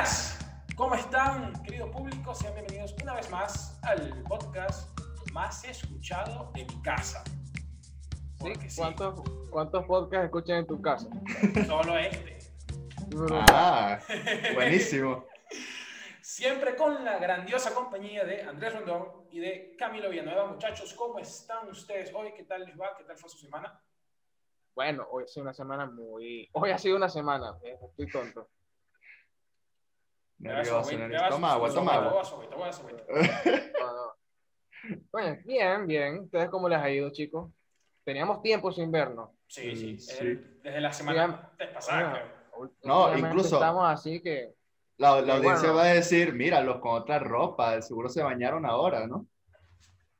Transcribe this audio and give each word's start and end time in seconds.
Buenas, 0.00 0.38
¿cómo 0.76 0.94
están, 0.94 1.52
querido 1.62 1.90
público? 1.90 2.34
Sean 2.34 2.54
bienvenidos 2.54 2.96
una 3.02 3.16
vez 3.16 3.30
más 3.30 3.78
al 3.82 4.22
podcast 4.22 4.98
más 5.34 5.62
escuchado 5.62 6.50
en 6.54 6.66
casa. 6.80 7.22
¿Sí? 8.38 8.50
¿Cuántos, 8.78 9.20
¿Cuántos 9.50 9.84
podcasts 9.84 10.24
escuchan 10.24 10.56
en 10.56 10.66
tu 10.66 10.80
casa? 10.80 11.06
Solo 11.66 11.98
este. 11.98 12.38
Ah, 13.52 13.98
buenísimo. 14.54 15.26
Siempre 16.22 16.76
con 16.76 17.04
la 17.04 17.18
grandiosa 17.18 17.74
compañía 17.74 18.24
de 18.24 18.40
Andrés 18.40 18.72
Rondón 18.72 19.26
y 19.30 19.40
de 19.40 19.76
Camilo 19.78 20.08
Villanueva. 20.08 20.46
Muchachos, 20.46 20.94
¿cómo 20.94 21.18
están 21.18 21.68
ustedes 21.68 22.10
hoy? 22.14 22.32
¿Qué 22.32 22.44
tal 22.44 22.64
les 22.64 22.80
va? 22.80 22.96
¿Qué 22.96 23.04
tal 23.04 23.18
fue 23.18 23.28
su 23.28 23.36
semana? 23.36 23.78
Bueno, 24.74 25.06
hoy 25.10 25.24
ha 25.24 25.26
sido 25.26 25.42
una 25.42 25.52
semana 25.52 25.84
muy... 25.84 26.48
Hoy 26.52 26.70
ha 26.70 26.78
sido 26.78 26.96
una 26.96 27.10
semana, 27.10 27.58
eh, 27.62 27.78
estoy 27.82 28.10
tonto. 28.10 28.48
Nervioso, 30.40 30.96
nervioso. 30.96 31.28
Toma 31.28 31.52
agua, 31.52 31.72
toma 31.72 31.94
agua. 31.94 32.22
Bueno, 35.12 35.38
bien, 35.44 35.86
bien. 35.86 36.18
¿Ustedes 36.20 36.48
cómo 36.48 36.68
les 36.68 36.78
ha 36.78 36.90
ido, 36.90 37.10
chicos? 37.12 37.50
Teníamos 38.02 38.40
tiempo 38.40 38.72
sin 38.72 38.90
vernos. 38.90 39.30
Sí, 39.46 39.98
sí. 39.98 40.40
Desde 40.62 40.80
la 40.80 40.92
semana 40.92 41.52
pasada, 41.74 42.24
No, 42.82 43.16
incluso... 43.16 43.56
Estamos 43.56 43.90
así 43.90 44.20
que... 44.22 44.54
La, 44.96 45.20
la 45.20 45.36
audiencia 45.36 45.72
va 45.72 45.82
a 45.82 45.94
decir, 45.94 46.32
míralos 46.32 46.78
con 46.78 46.92
otra 46.92 47.18
ropa, 47.18 47.80
seguro 47.82 48.08
se 48.08 48.22
bañaron 48.22 48.66
ahora, 48.66 49.06
¿no? 49.06 49.26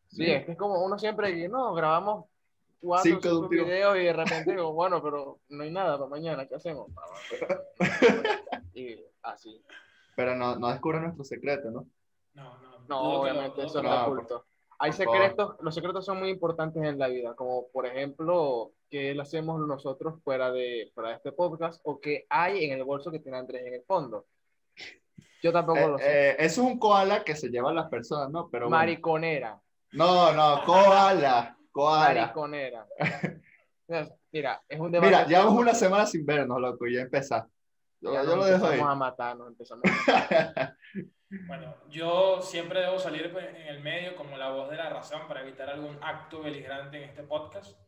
Sí, 0.09 0.31
es 0.31 0.45
que 0.45 0.53
es 0.53 0.59
como 0.59 0.85
uno 0.85 0.99
siempre 0.99 1.33
dice, 1.33 1.49
no, 1.49 1.73
grabamos 1.75 2.27
cuatro 2.81 3.21
cinco, 3.21 3.49
videos 3.49 3.97
y 3.97 4.05
de 4.05 4.13
repente 4.13 4.53
digo, 4.53 4.73
bueno, 4.73 5.03
pero 5.03 5.41
no 5.51 5.63
hay 5.63 5.71
nada 5.71 5.99
para 5.99 6.09
mañana, 6.09 6.47
¿qué 6.47 6.57
hacemos? 6.57 6.91
y 8.75 8.97
así. 9.23 9.63
Pero 10.17 10.37
no, 10.37 10.57
no 10.57 10.69
descubren 10.69 11.03
nuestro 11.03 11.25
secreto, 11.25 11.71
¿no? 11.71 11.87
No, 12.35 12.59
no. 12.59 12.71
No, 12.89 13.21
obviamente, 13.21 13.65
eso 13.65 13.83
no, 13.83 13.95
es 13.95 14.03
oculto. 14.03 14.45
Hay 14.81 14.93
secretos, 14.93 15.57
los 15.61 15.75
secretos 15.75 16.05
son 16.05 16.19
muy 16.19 16.31
importantes 16.31 16.83
en 16.83 16.99
la 16.99 17.07
vida, 17.09 17.35
como 17.35 17.69
por 17.69 17.87
ejemplo, 17.87 18.73
qué 18.89 19.15
lo 19.15 19.23
hacemos 19.23 19.61
nosotros 19.61 20.21
fuera 20.25 20.51
de, 20.51 20.91
fuera 20.95 21.11
de 21.11 21.17
este 21.17 21.33
podcast 21.33 21.81
o 21.85 22.01
qué 22.01 22.27
hay 22.31 22.65
en 22.65 22.73
el 22.73 22.85
bolso 22.85 23.11
que 23.11 23.21
tiene 23.21 23.39
Andrés 23.39 23.67
en 23.67 23.75
el 23.75 23.83
fondo. 23.83 24.27
Yo 25.43 25.53
tampoco 25.53 25.79
eh, 25.79 25.89
lo 25.89 25.99
sé. 25.99 26.31
Eh, 26.31 26.37
eso 26.39 26.63
es 26.63 26.67
un 26.67 26.79
koala 26.79 27.23
que 27.25 27.37
se 27.37 27.49
lleva 27.49 27.71
a 27.71 27.75
las 27.75 27.89
personas, 27.89 28.31
¿no? 28.31 28.49
Pero 28.51 28.71
Mariconera. 28.71 29.61
No, 29.93 30.33
no, 30.33 30.65
koala. 30.65 31.57
Koala. 31.71 32.15
Mariconera. 32.15 32.87
Mira, 34.33 34.63
es 34.69 34.81
un 34.81 34.91
debate. 34.91 35.11
Mira, 35.11 35.27
llevamos 35.27 35.55
una 35.55 35.75
semana 35.75 36.07
sin 36.07 36.25
vernos, 36.25 36.61
loco, 36.61 36.87
y 36.87 36.95
ya 36.95 37.03
empezar. 37.03 37.47
Yo, 38.01 38.13
ya 38.15 38.23
yo 38.25 38.37
lo 38.37 38.45
dejo 38.45 38.67
ahí. 38.67 38.81
a 38.81 38.95
matarnos, 38.95 39.49
empezamos 39.49 39.85
a 40.09 40.77
Bueno, 41.47 41.77
yo 41.89 42.43
siempre 42.43 42.81
debo 42.81 42.99
salir 42.99 43.27
en 43.27 43.69
el 43.69 43.81
medio 43.81 44.17
como 44.17 44.37
la 44.37 44.51
voz 44.51 44.69
de 44.69 44.77
la 44.77 44.91
razón 44.91 45.29
para 45.29 45.43
evitar 45.43 45.71
algún 45.71 45.97
acto 46.03 46.43
beligerante 46.43 46.97
en 46.97 47.05
este 47.05 47.23
podcast, 47.23 47.79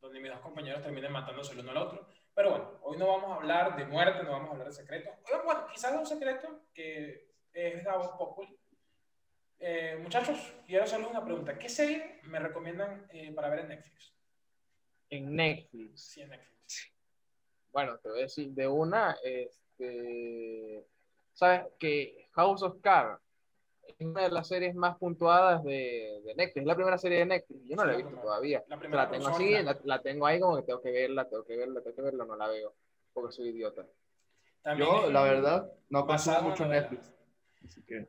donde 0.00 0.18
mis 0.18 0.32
dos 0.32 0.40
compañeros 0.40 0.82
terminen 0.82 1.12
matándose 1.12 1.52
el 1.52 1.60
uno 1.60 1.70
al 1.70 1.76
otro. 1.76 2.08
Pero 2.34 2.50
bueno, 2.50 2.78
hoy 2.82 2.96
no 2.96 3.06
vamos 3.06 3.30
a 3.30 3.34
hablar 3.36 3.76
de 3.76 3.84
muerte, 3.84 4.24
no 4.24 4.32
vamos 4.32 4.48
a 4.48 4.52
hablar 4.52 4.66
de 4.68 4.74
secretos. 4.74 5.12
Bueno, 5.44 5.66
quizás 5.72 5.92
de 5.92 5.98
un 5.98 6.06
secreto 6.06 6.62
que 6.74 7.28
es 7.52 7.84
la 7.84 7.96
voz 7.96 8.10
popular. 8.18 8.52
Eh, 9.60 9.98
muchachos, 10.02 10.54
quiero 10.66 10.84
hacerles 10.84 11.10
una 11.10 11.24
pregunta. 11.24 11.58
¿Qué 11.58 11.68
serie 11.68 12.18
me 12.24 12.40
recomiendan 12.40 13.06
eh, 13.10 13.32
para 13.32 13.50
ver 13.50 13.60
en 13.60 13.68
Netflix? 13.68 14.14
En 15.10 15.36
Netflix. 15.36 16.00
Sí, 16.00 16.22
en 16.22 16.30
Netflix. 16.30 16.59
Bueno, 17.72 17.98
te 17.98 18.08
voy 18.08 18.18
a 18.18 18.22
decir 18.22 18.50
de 18.50 18.66
una, 18.66 19.16
este, 19.22 20.84
sabes 21.32 21.66
que 21.78 22.28
House 22.32 22.62
of 22.62 22.80
Cards 22.80 23.20
es 23.86 24.06
una 24.06 24.22
de 24.22 24.30
las 24.30 24.48
series 24.48 24.74
más 24.74 24.96
puntuadas 24.98 25.62
de, 25.64 26.20
de, 26.24 26.34
Netflix, 26.34 26.62
es 26.62 26.66
la 26.66 26.74
primera 26.74 26.98
serie 26.98 27.18
de 27.18 27.26
Netflix, 27.26 27.60
yo 27.66 27.76
no 27.76 27.84
la 27.84 27.94
he 27.94 27.96
visto 27.96 28.16
todavía. 28.16 28.64
La, 28.68 28.76
la 28.76 29.10
tengo 29.10 29.28
así, 29.28 29.54
la, 29.84 30.02
tengo 30.02 30.26
ahí 30.26 30.40
como 30.40 30.56
que 30.56 30.62
tengo 30.62 30.80
que 30.80 30.90
verla, 30.90 31.28
tengo 31.28 31.44
que 31.44 31.56
verla, 31.56 31.80
tengo 31.80 31.96
que 31.96 32.02
verla, 32.02 32.24
no 32.24 32.36
la 32.36 32.48
veo, 32.48 32.74
porque 33.12 33.32
soy 33.32 33.48
idiota. 33.48 33.86
yo, 34.76 35.10
la 35.10 35.22
verdad, 35.22 35.72
no 35.90 36.06
consumo 36.06 36.42
mucho 36.42 36.66
Netflix. 36.66 37.12
Así 37.64 37.82
que... 37.82 38.08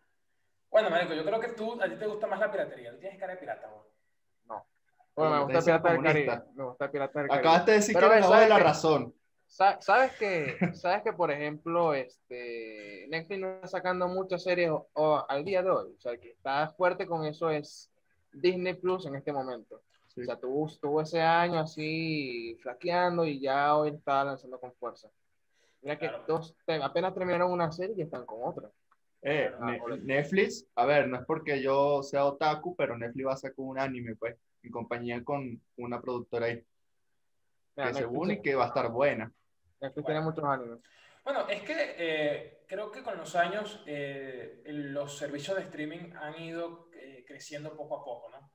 Bueno, 0.69 0.89
Marico, 0.89 1.13
yo 1.13 1.25
creo 1.25 1.39
que 1.39 1.49
tú, 1.49 1.79
a 1.81 1.89
ti 1.89 1.95
te 1.97 2.07
gusta 2.07 2.27
más 2.27 2.39
la 2.39 2.51
piratería, 2.51 2.91
tú 2.91 2.99
tienes 2.99 3.19
cara 3.19 3.33
de 3.33 3.39
pirata, 3.39 3.67
güey. 3.67 3.89
No. 4.45 4.65
Bueno, 5.15 5.31
me 5.35 5.53
gusta 5.53 5.61
Pirata 5.61 5.91
del 5.91 6.03
Caribe. 6.03 6.41
Me 6.55 6.63
gusta 6.63 6.91
Pirata 6.91 7.19
del 7.19 7.27
Caribe. 7.27 7.47
Acabaste 7.47 7.71
de 7.71 7.77
decir 7.77 7.95
que 7.95 8.19
no 8.19 8.39
de 8.39 8.47
la 8.47 8.59
razón. 8.59 9.13
¿Sabes 9.51 10.13
que, 10.17 10.57
¿Sabes 10.73 11.03
que, 11.03 11.11
por 11.11 11.29
ejemplo, 11.29 11.93
este, 11.93 13.05
Netflix 13.09 13.39
no 13.41 13.55
está 13.55 13.67
sacando 13.67 14.07
muchas 14.07 14.43
series 14.43 14.71
al 14.95 15.43
día 15.43 15.61
de 15.61 15.69
hoy? 15.69 15.93
O 15.97 15.99
sea, 15.99 16.17
que 16.17 16.29
está 16.29 16.69
fuerte 16.69 17.05
con 17.05 17.25
eso 17.25 17.49
es 17.49 17.91
Disney 18.31 18.75
Plus 18.75 19.05
en 19.07 19.15
este 19.15 19.33
momento. 19.33 19.81
O 20.17 20.23
sea, 20.23 20.37
tuvo, 20.37 20.69
tuvo, 20.81 21.01
ese 21.01 21.21
año 21.21 21.59
así 21.59 22.57
flaqueando 22.61 23.25
y 23.25 23.41
ya 23.41 23.75
hoy 23.75 23.89
está 23.89 24.23
lanzando 24.23 24.57
con 24.57 24.73
fuerza. 24.73 25.09
Mira 25.81 25.99
que 25.99 26.09
dos, 26.27 26.55
apenas 26.81 27.13
terminaron 27.13 27.51
una 27.51 27.73
serie 27.73 27.95
y 27.97 28.01
están 28.03 28.25
con 28.25 28.39
otra. 28.43 28.69
Eh, 29.21 29.51
Netflix, 30.01 30.65
a 30.75 30.85
ver, 30.85 31.09
no 31.09 31.17
es 31.17 31.25
porque 31.25 31.61
yo 31.61 32.03
sea 32.03 32.25
otaku, 32.25 32.73
pero 32.75 32.97
Netflix 32.97 33.27
va 33.27 33.33
a 33.33 33.37
sacar 33.37 33.55
un 33.57 33.77
anime, 33.77 34.15
pues, 34.15 34.37
en 34.63 34.71
compañía 34.71 35.21
con 35.25 35.61
una 35.75 35.99
productora 35.99 36.45
ahí. 36.45 36.63
que 37.75 37.93
según 37.93 38.31
y 38.31 38.41
que 38.41 38.55
va 38.55 38.65
a 38.65 38.67
estar 38.67 38.89
buena. 38.89 39.31
Netflix 39.81 40.05
tiene 40.05 40.21
muchos 40.21 40.43
animes. 40.43 40.79
Bueno, 41.23 41.47
es 41.47 41.61
que 41.63 41.95
eh, 41.97 42.63
creo 42.67 42.91
que 42.91 43.03
con 43.03 43.17
los 43.17 43.35
años 43.35 43.83
eh, 43.85 44.61
los 44.65 45.17
servicios 45.17 45.57
de 45.57 45.63
streaming 45.63 46.13
han 46.15 46.39
ido 46.41 46.89
eh, 46.93 47.23
creciendo 47.27 47.75
poco 47.75 47.97
a 47.97 48.03
poco, 48.03 48.29
¿no? 48.29 48.51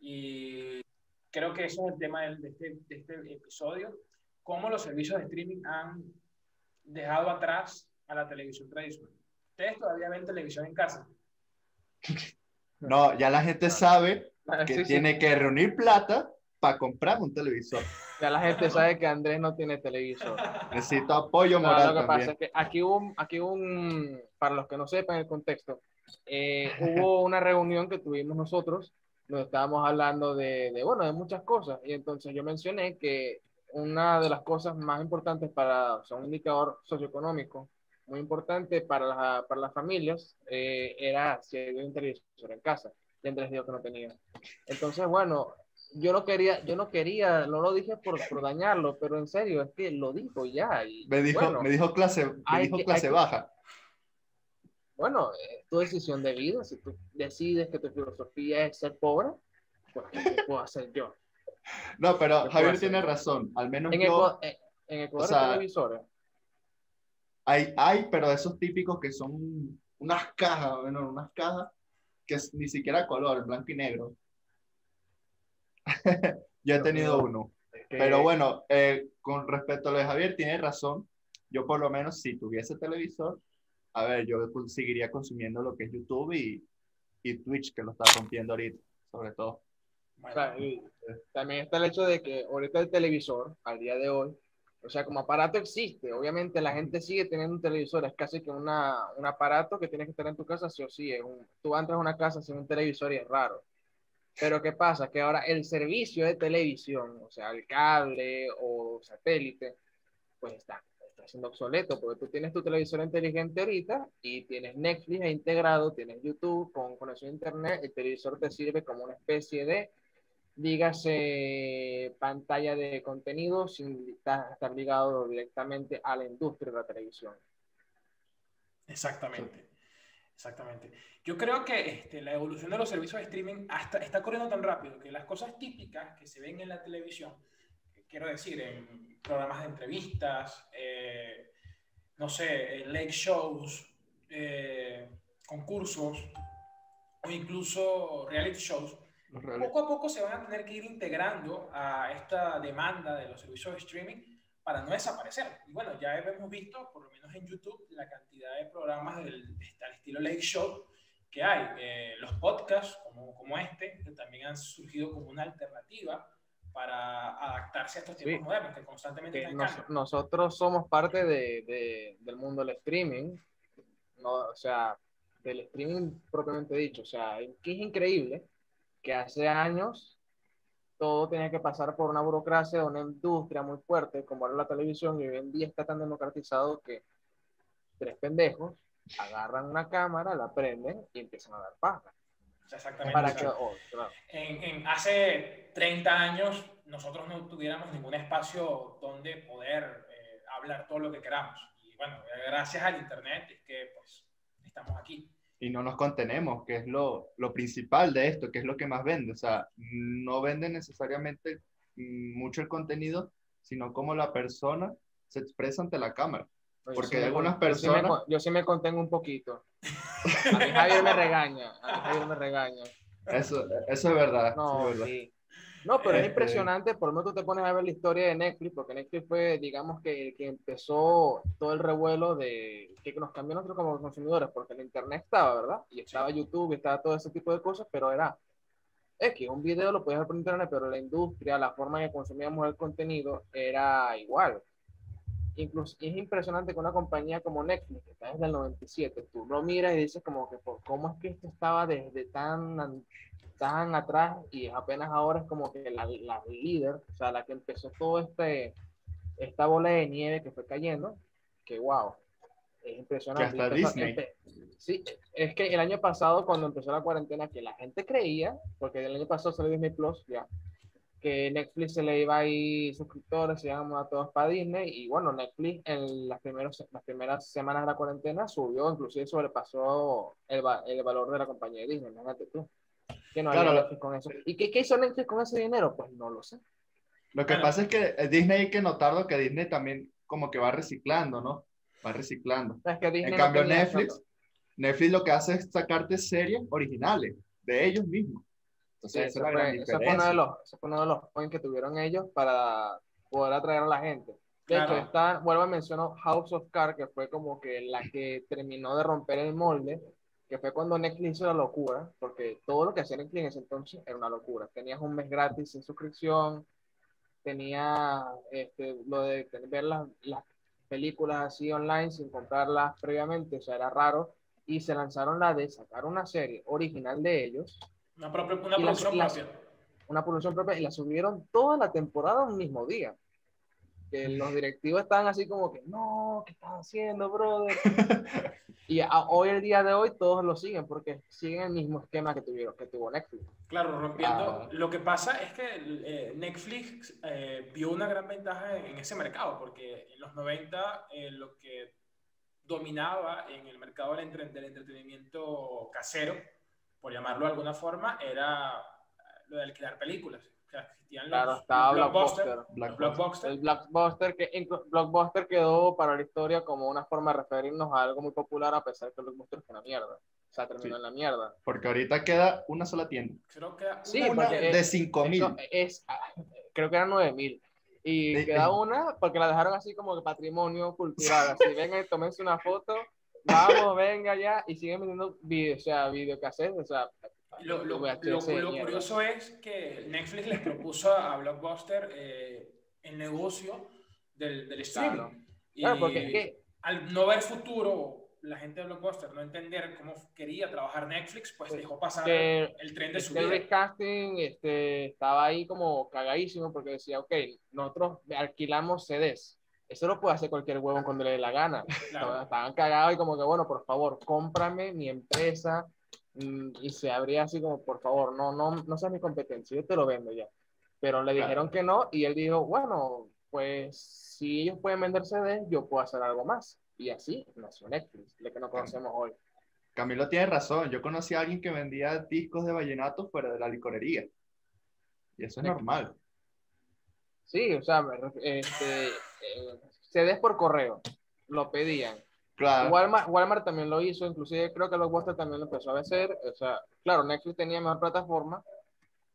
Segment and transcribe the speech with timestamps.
[0.00, 0.80] Y
[1.30, 3.96] creo que eso es el tema de este, de este episodio,
[4.42, 6.02] cómo los servicios de streaming han
[6.84, 9.12] dejado atrás a la televisión tradicional.
[9.50, 11.06] ¿Ustedes todavía ven televisión en casa?
[12.80, 16.30] No, ya la gente sabe ah, que tiene que reunir plata
[16.60, 17.82] para comprar un televisor.
[18.20, 20.36] Ya la gente sabe que Andrés no tiene televisor.
[20.72, 21.94] Necesito apoyo moral.
[21.94, 25.26] lo que pasa es que aquí un, aquí un, para los que no sepan el
[25.26, 25.80] contexto,
[26.26, 28.92] eh, hubo una reunión que tuvimos nosotros,
[29.28, 33.42] donde estábamos hablando de, de, bueno, de muchas cosas, y entonces yo mencioné que
[33.72, 37.68] una de las cosas más importantes para, o sea, un indicador socioeconómico
[38.06, 42.90] muy importante para, la, para las familias eh, era si había un televisor en casa.
[43.22, 44.16] Y Andrés dijo que no tenía.
[44.66, 45.54] Entonces, bueno,
[45.94, 49.62] yo no quería, yo no quería, no lo dije por, por dañarlo, pero en serio,
[49.62, 50.84] es que lo dijo ya.
[50.84, 53.50] Y, me dijo, me dijo clase, me dijo clase baja.
[54.96, 56.64] bueno, es tu decisión de vida.
[56.64, 59.30] Si tú decides que tu filosofía es ser pobre,
[59.94, 61.16] pues ¿qué puedo hacer yo?
[61.98, 63.52] No, pero Javier tiene razón.
[63.56, 64.38] Al menos en yo.
[64.42, 66.00] Eh, en Ecuador hay televisores.
[67.44, 71.68] Hay, hay, pero esos típicos que son unas cajas, bueno, unas cajas
[72.26, 74.14] que es ni siquiera color, blanco y negro
[76.62, 77.52] yo he tenido uno.
[77.88, 81.08] Pero bueno, eh, con respecto a lo de Javier, tiene razón.
[81.50, 83.40] Yo por lo menos si tuviese televisor,
[83.94, 86.62] a ver, yo seguiría consumiendo lo que es YouTube y,
[87.22, 88.78] y Twitch, que lo está rompiendo ahorita,
[89.10, 89.62] sobre todo.
[91.32, 94.36] también está el hecho de que ahorita el televisor, al día de hoy,
[94.82, 98.50] o sea, como aparato existe, obviamente la gente sigue teniendo un televisor, es casi que
[98.50, 101.12] una, un aparato que tienes que estar en tu casa, sí o sí.
[101.12, 103.62] Es un, tú entras a una casa sin un televisor y es raro.
[104.40, 105.10] Pero ¿qué pasa?
[105.10, 109.76] Que ahora el servicio de televisión, o sea, el cable o satélite,
[110.38, 115.24] pues está, está siendo obsoleto, porque tú tienes tu televisor inteligente ahorita y tienes Netflix
[115.24, 119.90] integrado, tienes YouTube con conexión a Internet, el televisor te sirve como una especie de,
[120.54, 127.34] dígase, pantalla de contenido sin estar ligado directamente a la industria de la televisión.
[128.86, 129.68] Exactamente.
[130.38, 130.92] Exactamente.
[131.24, 134.62] Yo creo que este, la evolución de los servicios de streaming hasta, está corriendo tan
[134.62, 137.34] rápido que las cosas típicas que se ven en la televisión,
[138.08, 141.50] quiero decir, en programas de entrevistas, eh,
[142.18, 143.84] no sé, late shows,
[144.30, 145.10] eh,
[145.44, 146.30] concursos
[147.24, 148.96] o incluso reality shows,
[149.58, 153.40] poco a poco se van a tener que ir integrando a esta demanda de los
[153.40, 154.37] servicios de streaming
[154.68, 155.46] para no desaparecer.
[155.66, 159.56] Y bueno, ya hemos visto, por lo menos en YouTube, la cantidad de programas del,
[159.80, 160.84] al estilo Late Show
[161.30, 161.68] que hay.
[161.80, 166.30] Eh, los podcasts como, como este, que también han surgido como una alternativa
[166.70, 172.36] para adaptarse a estos tiempos modernos que constantemente están Nosotros somos parte de, de, del
[172.36, 173.38] mundo del streaming,
[174.18, 174.98] no, o sea,
[175.44, 177.00] del streaming propiamente dicho.
[177.00, 178.44] O sea, que es increíble
[179.00, 180.17] que hace años
[180.98, 185.20] todo tenía que pasar por una burocracia una industria muy fuerte, como era la televisión,
[185.20, 187.04] y hoy en día está tan democratizado que
[187.98, 188.74] tres pendejos
[189.18, 192.12] agarran una cámara, la prenden y empiezan a dar paja.
[192.70, 193.12] Exactamente.
[193.12, 193.72] Para que, oh,
[194.28, 201.12] en, hace 30 años nosotros no tuviéramos ningún espacio donde poder eh, hablar todo lo
[201.12, 201.58] que queramos.
[201.82, 204.26] Y bueno, gracias al Internet es que pues
[204.66, 208.64] estamos aquí y no nos contenemos, que es lo, lo, principal de esto, que es
[208.64, 209.32] lo que más vende.
[209.32, 211.62] O sea, no vende necesariamente
[211.96, 214.94] mucho el contenido, sino cómo la persona
[215.26, 216.46] se expresa ante la cámara.
[216.94, 218.22] Porque hay algunas personas...
[218.28, 219.64] Yo sí, me, contengo un poquito.
[220.54, 222.84] A mí Javier me regaña, a mí Javier me regaña.
[223.26, 224.56] Eso, eso es verdad.
[224.56, 225.06] No, es verdad.
[225.06, 225.32] Sí.
[225.84, 228.28] No, pero es este, impresionante, por lo menos tú te pones a ver la historia
[228.28, 233.32] de Netflix, porque Netflix fue, digamos, que, que empezó todo el revuelo de que nos
[233.32, 235.82] cambió nosotros como consumidores, porque el Internet estaba, ¿verdad?
[235.90, 238.36] Y estaba YouTube, y estaba todo ese tipo de cosas, pero era
[239.18, 242.08] es que un video lo podías ver por Internet, pero la industria, la forma en
[242.08, 244.62] que consumíamos el contenido era igual.
[245.58, 249.62] Incluso es impresionante que una compañía como Netflix, que está desde el 97, tú lo
[249.62, 250.56] miras y dices como que,
[250.86, 253.04] ¿cómo es que esto estaba desde tan
[253.58, 257.50] están atrás y apenas ahora es como que la, la, líder, o sea, la que
[257.50, 258.72] empezó todo este,
[259.36, 261.16] esta bola de nieve que fue cayendo,
[261.64, 262.14] que wow,
[262.84, 263.56] es impresionante.
[263.56, 264.16] Que hasta Disney.
[264.78, 265.02] sí,
[265.32, 269.16] es que el año pasado cuando empezó la cuarentena, que la gente creía, porque el
[269.16, 270.46] año pasado salió Disney Plus, ya,
[271.20, 275.08] que Netflix se le iba a ir suscriptores, se iban a todos para Disney, y
[275.08, 280.62] bueno, Netflix en las, primeros, las primeras semanas de la cuarentena subió, inclusive sobrepasó el,
[280.86, 282.68] el valor de la compañía de Disney, imagínate tú
[283.42, 283.98] no claro.
[283.98, 284.30] con eso.
[284.44, 285.94] ¿Y qué, qué hizo Netflix con ese dinero?
[285.96, 286.58] Pues no lo sé.
[287.34, 290.70] Lo que pasa es que Disney hay que notarlo que Disney también como que va
[290.70, 291.64] reciclando, ¿no?
[292.04, 292.80] Va reciclando.
[292.84, 294.22] en cambio Netflix,
[294.76, 298.44] Netflix lo que hace es sacarte series originales de ellos mismos.
[298.98, 302.98] Entonces, ese, fue, uno de los, fue uno de los points que tuvieron ellos para
[303.30, 304.32] poder atraer a la gente.
[304.66, 308.44] De hecho, está, vuelvo a mencionar House of Cards, que fue como que la que
[308.48, 310.02] terminó de romper el molde
[310.48, 313.58] que fue cuando Netflix hizo la locura, porque todo lo que hacía Netflix en ese
[313.58, 314.68] entonces era una locura.
[314.72, 316.66] Tenías un mes gratis sin suscripción,
[317.42, 320.42] tenía este, lo de ver las, las,
[320.88, 324.32] películas así online sin comprarlas previamente, o sea, era raro,
[324.64, 327.78] y se lanzaron la de sacar una serie original de ellos.
[328.18, 329.46] Una, propia, una producción propia.
[330.08, 333.14] Una producción propia, y la subieron toda la temporada un mismo día
[334.10, 337.76] que los directivos están así como que, no, ¿qué estás haciendo, brother?
[338.88, 342.42] y hoy, el día de hoy, todos lo siguen porque siguen el mismo esquema que,
[342.42, 343.44] tuvieron, que tuvo Netflix.
[343.66, 344.62] Claro, rompiendo.
[344.62, 344.68] Ah.
[344.72, 349.58] Lo que pasa es que eh, Netflix eh, vio una gran ventaja en, ese mercado
[349.58, 351.94] porque en los 90 eh, lo que
[352.64, 356.34] dominaba en el mercado del, del entretenimiento casero,
[357.00, 358.82] por llamarlo de alguna forma, era
[359.48, 360.42] lo de alquilar películas
[361.08, 362.58] claro, estaba Blockbuster.
[362.74, 363.50] Blockbuster.
[363.50, 368.22] El Blockbuster, que Blockbuster quedó para la historia como una forma de referirnos a algo
[368.22, 370.14] muy popular, a pesar de que Blockbuster fue una mierda.
[370.16, 371.54] O sea, terminó en la mierda.
[371.64, 373.34] Porque ahorita queda una sola tienda.
[373.52, 375.56] Creo que sí, una de 5000.
[375.70, 376.04] Es,
[376.72, 377.62] creo que eran 9000.
[378.02, 381.48] Y queda una porque la dejaron así como de patrimonio cultural.
[381.60, 382.94] Así, venga y tómense una foto.
[383.44, 384.64] Vamos, venga ya.
[384.66, 386.78] Y siguen vendiendo video, o sea, videocassettes.
[386.78, 387.10] O sea,
[387.60, 392.70] lo, lo, lo, curioso es que Netflix les propuso a Blockbuster eh,
[393.02, 393.88] el negocio
[394.34, 395.44] del, del streaming.
[395.74, 401.06] Claro, porque al no ver futuro, la gente de Blockbuster no entender cómo quería trabajar
[401.06, 403.54] Netflix, pues, pues dejó pasar el tren de su vida.
[403.54, 407.32] El casting este, estaba ahí como cagadísimo porque decía, ok,
[407.72, 409.57] nosotros alquilamos CDs,
[409.88, 411.84] Eso lo puede hacer cualquier huevón cuando le dé la gana.
[411.88, 415.86] Estaban cagados y como que, bueno, por favor, cómprame mi empresa.
[416.34, 419.84] Mm, y se abría así como, por favor, no, no, no seas mi competencia, yo
[419.84, 420.46] te lo vendo ya.
[421.00, 425.68] Pero le dijeron que no y él dijo, bueno, pues si ellos pueden vender CDs,
[425.68, 426.78] yo puedo hacer algo más.
[426.96, 429.32] Y así nació Netflix, lo que no conocemos hoy.
[429.94, 430.90] Camilo tiene razón.
[430.90, 434.24] Yo conocí a alguien que vendía discos de vallenato fuera de la licorería.
[435.36, 436.14] Y eso es normal.
[437.44, 438.04] Sí, o sea,
[438.42, 439.08] este,
[439.42, 439.80] eh,
[440.10, 441.00] CDs por correo.
[441.48, 442.22] Lo pedían.
[442.54, 442.90] Claro.
[442.90, 446.36] Walmart, Walmart, también lo hizo, inclusive creo que Blockbuster también lo empezó a hacer.
[446.44, 448.64] O sea, claro, Netflix tenía mejor plataforma,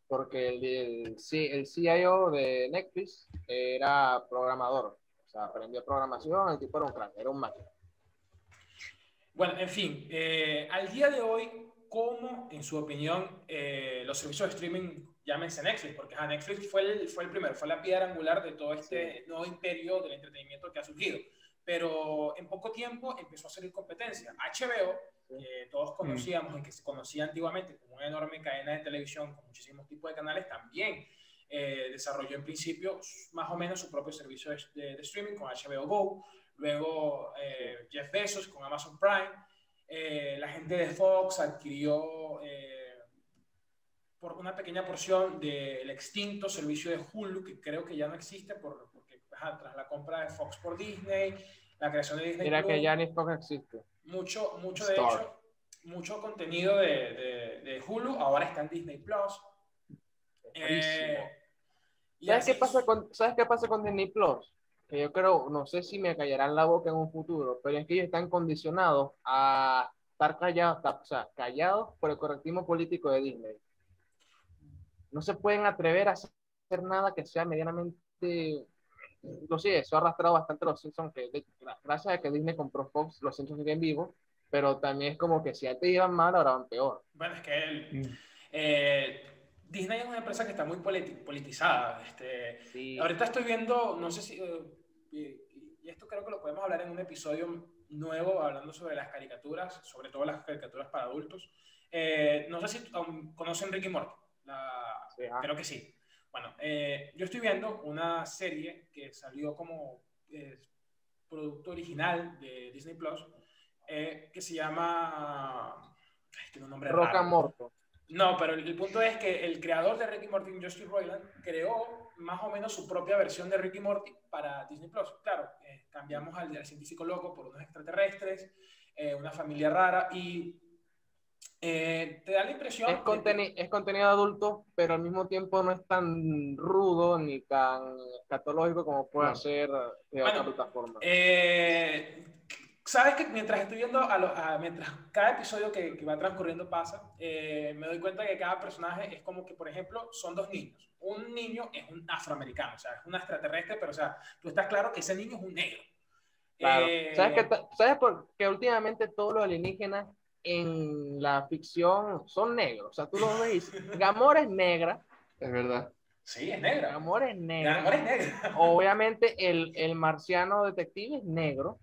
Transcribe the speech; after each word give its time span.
porque 0.08 0.50
el, 0.50 0.64
el, 0.64 1.18
el 1.32 1.66
CIO 1.66 2.32
de 2.32 2.70
Netflix 2.70 3.30
era 3.48 4.24
programador, 4.30 4.98
o 5.26 5.30
sea, 5.30 5.46
aprendió 5.46 5.84
programación, 5.86 6.50
el 6.50 6.60
tipo 6.60 6.78
era 6.78 6.88
un 6.88 6.94
crack, 6.94 7.14
era 7.18 7.30
un 7.30 7.40
máquina. 7.40 7.66
Bueno, 9.34 9.58
en 9.58 9.70
fin, 9.70 10.08
eh, 10.12 10.68
al 10.70 10.92
día 10.92 11.10
de 11.10 11.22
hoy, 11.22 11.50
¿cómo, 11.90 12.50
en 12.52 12.62
su 12.62 12.78
opinión, 12.78 13.44
eh, 13.48 14.04
los 14.06 14.18
servicios 14.18 14.50
de 14.50 14.56
streaming, 14.56 15.06
llámense 15.26 15.64
Netflix, 15.64 15.96
porque 15.96 16.16
Netflix 16.16 16.70
fue 16.70 16.82
el, 16.82 17.08
fue 17.10 17.24
el 17.24 17.30
primero, 17.30 17.56
fue 17.56 17.68
la 17.68 17.82
piedra 17.82 18.06
angular 18.06 18.44
de 18.44 18.54
todo 18.54 18.74
este 18.74 19.24
nuevo 19.28 19.46
imperio 19.46 20.02
del 20.02 20.14
entretenimiento 20.14 20.72
que 20.72 20.80
ha 20.80 20.84
surgido, 20.84 21.20
pero 21.64 22.38
en 22.38 22.48
poco 22.48 22.72
tiempo 22.72 23.18
empezó 23.18 23.48
a 23.48 23.50
salir 23.50 23.72
competencia. 23.72 24.34
HBO 24.34 25.00
que 25.28 25.68
todos 25.72 25.96
conocíamos 25.96 26.60
y 26.60 26.64
que 26.64 26.72
se 26.72 26.84
conocía 26.84 27.26
antiguamente 27.26 27.78
como 27.78 27.96
una 27.96 28.08
enorme 28.08 28.42
cadena 28.42 28.74
de 28.74 28.80
televisión 28.80 29.34
con 29.34 29.46
muchísimos 29.46 29.88
tipos 29.88 30.12
de 30.12 30.16
canales, 30.16 30.48
también 30.48 31.08
eh, 31.50 31.90
desarrolló 31.92 32.36
en 32.36 32.44
principio 32.44 33.00
más 33.34 33.50
o 33.52 33.58
menos 33.58 33.80
su 33.80 33.90
propio 33.90 34.12
servicio 34.12 34.52
de, 34.74 34.94
streaming 35.00 35.36
con 35.36 35.50
HBO 35.50 35.88
Go, 35.88 36.26
luego 36.58 37.34
eh, 37.40 37.88
Jeff 37.90 38.12
Bezos 38.12 38.48
con 38.48 38.64
Amazon 38.64 39.00
Prime, 39.00 39.32
eh, 39.88 40.38
la 40.40 40.50
gente 40.50 40.76
de 40.76 40.88
Fox 40.88 41.40
adquirió 41.40 42.42
por 44.24 44.38
una 44.38 44.56
pequeña 44.56 44.88
porción 44.88 45.38
del 45.38 45.90
extinto 45.90 46.48
servicio 46.48 46.90
de 46.92 47.04
Hulu, 47.12 47.44
que 47.44 47.60
creo 47.60 47.84
que 47.84 47.98
ya 47.98 48.08
no 48.08 48.16
existe 48.16 48.56
por, 48.56 48.90
porque 48.94 49.22
tras 49.30 49.76
la 49.76 49.86
compra 49.90 50.22
de 50.22 50.30
Fox 50.30 50.56
por 50.64 50.78
Disney, 50.78 51.36
la 51.78 51.92
creación 51.92 52.20
de 52.20 52.26
Disney. 52.28 52.46
Mira 52.46 52.64
que 52.64 52.82
ya 52.82 52.96
ni 52.96 53.08
Fox 53.08 53.34
existe 53.34 53.84
mucho, 54.06 54.58
mucho 54.62 54.86
de 54.86 54.94
hecho, 54.94 55.40
mucho 55.84 56.22
contenido 56.22 56.78
de, 56.78 57.62
de, 57.64 57.84
Hulu 57.86 58.16
ahora 58.16 58.46
está 58.46 58.62
en 58.62 58.70
Disney 58.70 58.98
Plus. 59.00 59.42
Eh, 60.54 61.18
¿Sabes, 62.26 62.46
qué 62.46 62.56
pasa 62.56 62.86
con, 62.86 63.14
¿Sabes 63.14 63.36
qué 63.36 63.46
pasa 63.46 63.68
con 63.68 63.84
Disney 63.84 64.10
Plus? 64.10 64.54
Que 64.88 65.02
yo 65.02 65.12
creo, 65.12 65.50
no 65.50 65.66
sé 65.66 65.84
si 65.84 66.00
me 66.00 66.16
callarán 66.16 66.56
la 66.56 66.64
boca 66.64 66.90
en 66.90 66.96
un 66.96 67.12
futuro, 67.12 67.60
pero 67.62 67.78
es 67.78 67.86
que 67.86 67.96
ellos 67.96 68.06
están 68.06 68.30
condicionados 68.30 69.12
a 69.26 69.92
estar 70.12 70.40
callados, 70.40 70.80
o 70.86 71.06
sea, 71.06 71.28
callados 71.36 71.98
por 72.00 72.10
el 72.10 72.18
correctismo 72.18 72.66
político 72.66 73.12
de 73.12 73.20
Disney. 73.20 73.58
No 75.14 75.22
se 75.22 75.36
pueden 75.36 75.66
atrever 75.66 76.10
a 76.10 76.14
hacer 76.14 76.84
nada 76.84 77.14
que 77.14 77.26
sea 77.26 77.46
medianamente 77.46 78.66
sé, 79.58 79.80
eso 79.80 79.96
ha 79.96 80.00
arrastrado 80.00 80.34
bastante 80.34 80.66
los 80.66 80.80
Simpsons, 80.80 81.14
que 81.14 81.30
gracias 81.84 82.14
a 82.14 82.22
que 82.22 82.32
Disney 82.32 82.56
compró 82.56 82.90
Fox, 82.90 83.22
los 83.22 83.36
Simpsons 83.36 83.60
siguen 83.60 83.80
vivos, 83.80 84.12
pero 84.50 84.78
también 84.78 85.14
es 85.14 85.18
como 85.18 85.44
que 85.44 85.54
si 85.54 85.68
antes 85.68 85.90
iban 85.90 86.14
mal, 86.14 86.36
ahora 86.36 86.52
van 86.52 86.68
peor. 86.68 87.04
Bueno, 87.14 87.36
es 87.36 87.42
que 87.42 87.64
el, 87.64 88.02
mm. 88.02 88.18
eh, 88.52 89.22
Disney 89.70 90.02
es 90.02 90.06
una 90.06 90.18
empresa 90.18 90.46
que 90.46 90.52
está 90.52 90.66
muy 90.66 90.78
politizada. 90.78 92.04
Este, 92.06 93.00
Ahorita 93.00 93.24
estoy 93.26 93.44
viendo, 93.44 93.98
no 94.00 94.12
sé 94.12 94.22
si, 94.22 94.40
eh, 94.42 94.62
y, 95.12 95.90
esto 95.90 96.08
creo 96.08 96.24
que 96.24 96.32
lo 96.32 96.42
podemos 96.42 96.64
hablar 96.64 96.82
en 96.82 96.92
un 96.92 97.00
episodio 97.00 97.68
nuevo, 97.90 98.42
hablando 98.42 98.74
sobre 98.74 98.96
las 98.96 99.10
caricaturas, 99.10 99.82
sobre 99.84 100.10
todo 100.10 100.26
las 100.26 100.44
caricaturas 100.44 100.88
para 100.88 101.06
adultos. 101.06 101.50
Eh, 101.92 102.48
no 102.50 102.66
sé 102.66 102.80
si 102.80 102.92
conocen 103.36 103.72
Ricky 103.72 103.90
Morty. 103.90 104.23
Creo 105.42 105.56
que 105.56 105.64
sí. 105.64 105.96
Bueno, 106.34 106.56
eh, 106.58 107.14
yo 107.16 107.26
estoy 107.26 107.40
viendo 107.40 107.84
una 107.84 108.26
serie 108.26 108.88
que 108.92 109.14
salió 109.14 109.56
como 109.56 110.04
eh, 110.30 110.60
producto 111.30 111.70
original 111.70 112.40
de 112.40 112.72
Disney 112.74 112.96
Plus, 112.96 113.24
eh, 113.88 114.32
que 114.34 114.42
se 114.42 114.56
llama. 114.56 115.96
tiene 116.52 116.66
un 116.66 116.72
nombre 116.72 116.90
Roca 116.90 117.22
Morto. 117.22 117.74
No, 118.10 118.36
pero 118.36 118.54
el, 118.54 118.76
punto 118.76 119.00
es 119.00 119.18
que 119.18 119.46
el 119.46 119.60
creador 119.60 119.98
de 120.00 120.08
Ricky 120.08 120.28
Morty, 120.28 120.52
Justin 120.60 120.90
Roiland, 120.90 121.24
creó 121.44 122.12
más 122.18 122.42
o 122.44 122.50
menos 122.50 122.74
su 122.74 122.88
propia 122.88 123.16
versión 123.16 123.48
de 123.50 123.58
Ricky 123.58 123.80
Morty 123.80 124.12
para 124.32 124.66
Disney 124.66 124.90
Plus. 124.90 125.14
Claro, 125.24 125.50
cambiamos 125.92 126.36
al, 126.36 126.56
al, 126.58 126.66
científico 126.66 127.06
loco 127.06 127.36
por 127.36 127.48
unos 127.48 127.62
extraterrestres, 127.62 128.52
una 129.18 129.32
familia 129.32 129.70
rara 129.70 130.10
y 130.12 130.60
eh, 131.66 132.22
te 132.26 132.34
da 132.34 132.44
la 132.44 132.52
impresión. 132.52 132.90
Es, 132.90 132.98
es 133.56 133.70
contenido 133.70 134.10
adulto, 134.10 134.66
pero 134.76 134.96
al 134.96 135.02
mismo 135.02 135.28
tiempo 135.28 135.64
no 135.64 135.72
es 135.72 135.88
tan 135.88 136.58
rudo 136.58 137.18
ni 137.18 137.40
tan 137.42 137.98
catológico 138.28 138.84
como 138.84 139.10
puede 139.10 139.34
ser 139.36 139.70
de 140.12 140.24
otra 140.24 140.44
plataforma. 140.44 141.00
Eh, 141.02 142.26
Sabes 142.86 143.16
que 143.16 143.28
mientras 143.28 143.62
estoy 143.62 143.78
viendo, 143.78 143.98
a 143.98 144.58
mientras 144.60 144.90
cada 145.14 145.32
episodio 145.32 145.72
que, 145.72 146.04
va 146.04 146.20
transcurriendo 146.20 146.70
pasa, 146.70 147.14
eh, 147.18 147.74
me 147.78 147.88
doy 147.88 148.00
cuenta 148.00 148.28
que 148.28 148.38
cada 148.38 148.60
personaje 148.60 149.16
es 149.16 149.22
como 149.22 149.46
que, 149.46 149.54
por 149.54 149.70
ejemplo, 149.70 150.10
son 150.12 150.36
dos 150.36 150.50
niños. 150.50 150.92
Un 151.00 151.34
niño 151.34 151.70
es 151.72 151.90
un 151.90 152.06
afroamericano, 152.10 152.76
o 152.76 152.80
sea, 152.80 152.96
es 152.96 153.06
un 153.06 153.16
extraterrestre, 153.16 153.78
pero, 153.80 153.92
o 153.92 153.94
sea, 153.94 154.18
tú 154.42 154.50
estás 154.50 154.68
claro 154.68 154.92
que 154.92 155.00
ese 155.00 155.16
niño 155.16 155.38
es 155.38 155.44
un 155.44 155.54
negro. 155.54 155.82
Claro. 156.58 156.86
¿Sabes, 157.16 157.34
que, 157.48 157.58
¿Sabes 157.78 157.98
por 157.98 158.28
qué 158.38 158.50
últimamente 158.50 159.08
todos 159.08 159.34
los 159.34 159.44
alienígenas 159.44 160.06
en 160.44 161.22
la 161.22 161.48
ficción 161.48 162.28
son 162.28 162.56
negros. 162.56 162.92
O 162.92 162.94
sea, 162.94 163.08
tú 163.08 163.18
lo 163.18 163.40
ves, 163.40 163.72
Gamora 163.98 164.42
es 164.42 164.50
negra. 164.50 165.04
Es 165.40 165.52
verdad. 165.52 165.92
Sí, 166.24 166.52
es 166.52 166.62
negra. 166.62 166.92
Gamora 166.92 167.32
es 167.32 167.38
negra. 167.38 167.76
Gamora 167.76 167.96
es 167.96 168.04
negra. 168.04 168.54
Obviamente 168.58 169.50
el, 169.50 169.72
el 169.76 169.96
marciano 169.96 170.64
detective 170.64 171.18
es 171.18 171.24
negro. 171.24 171.80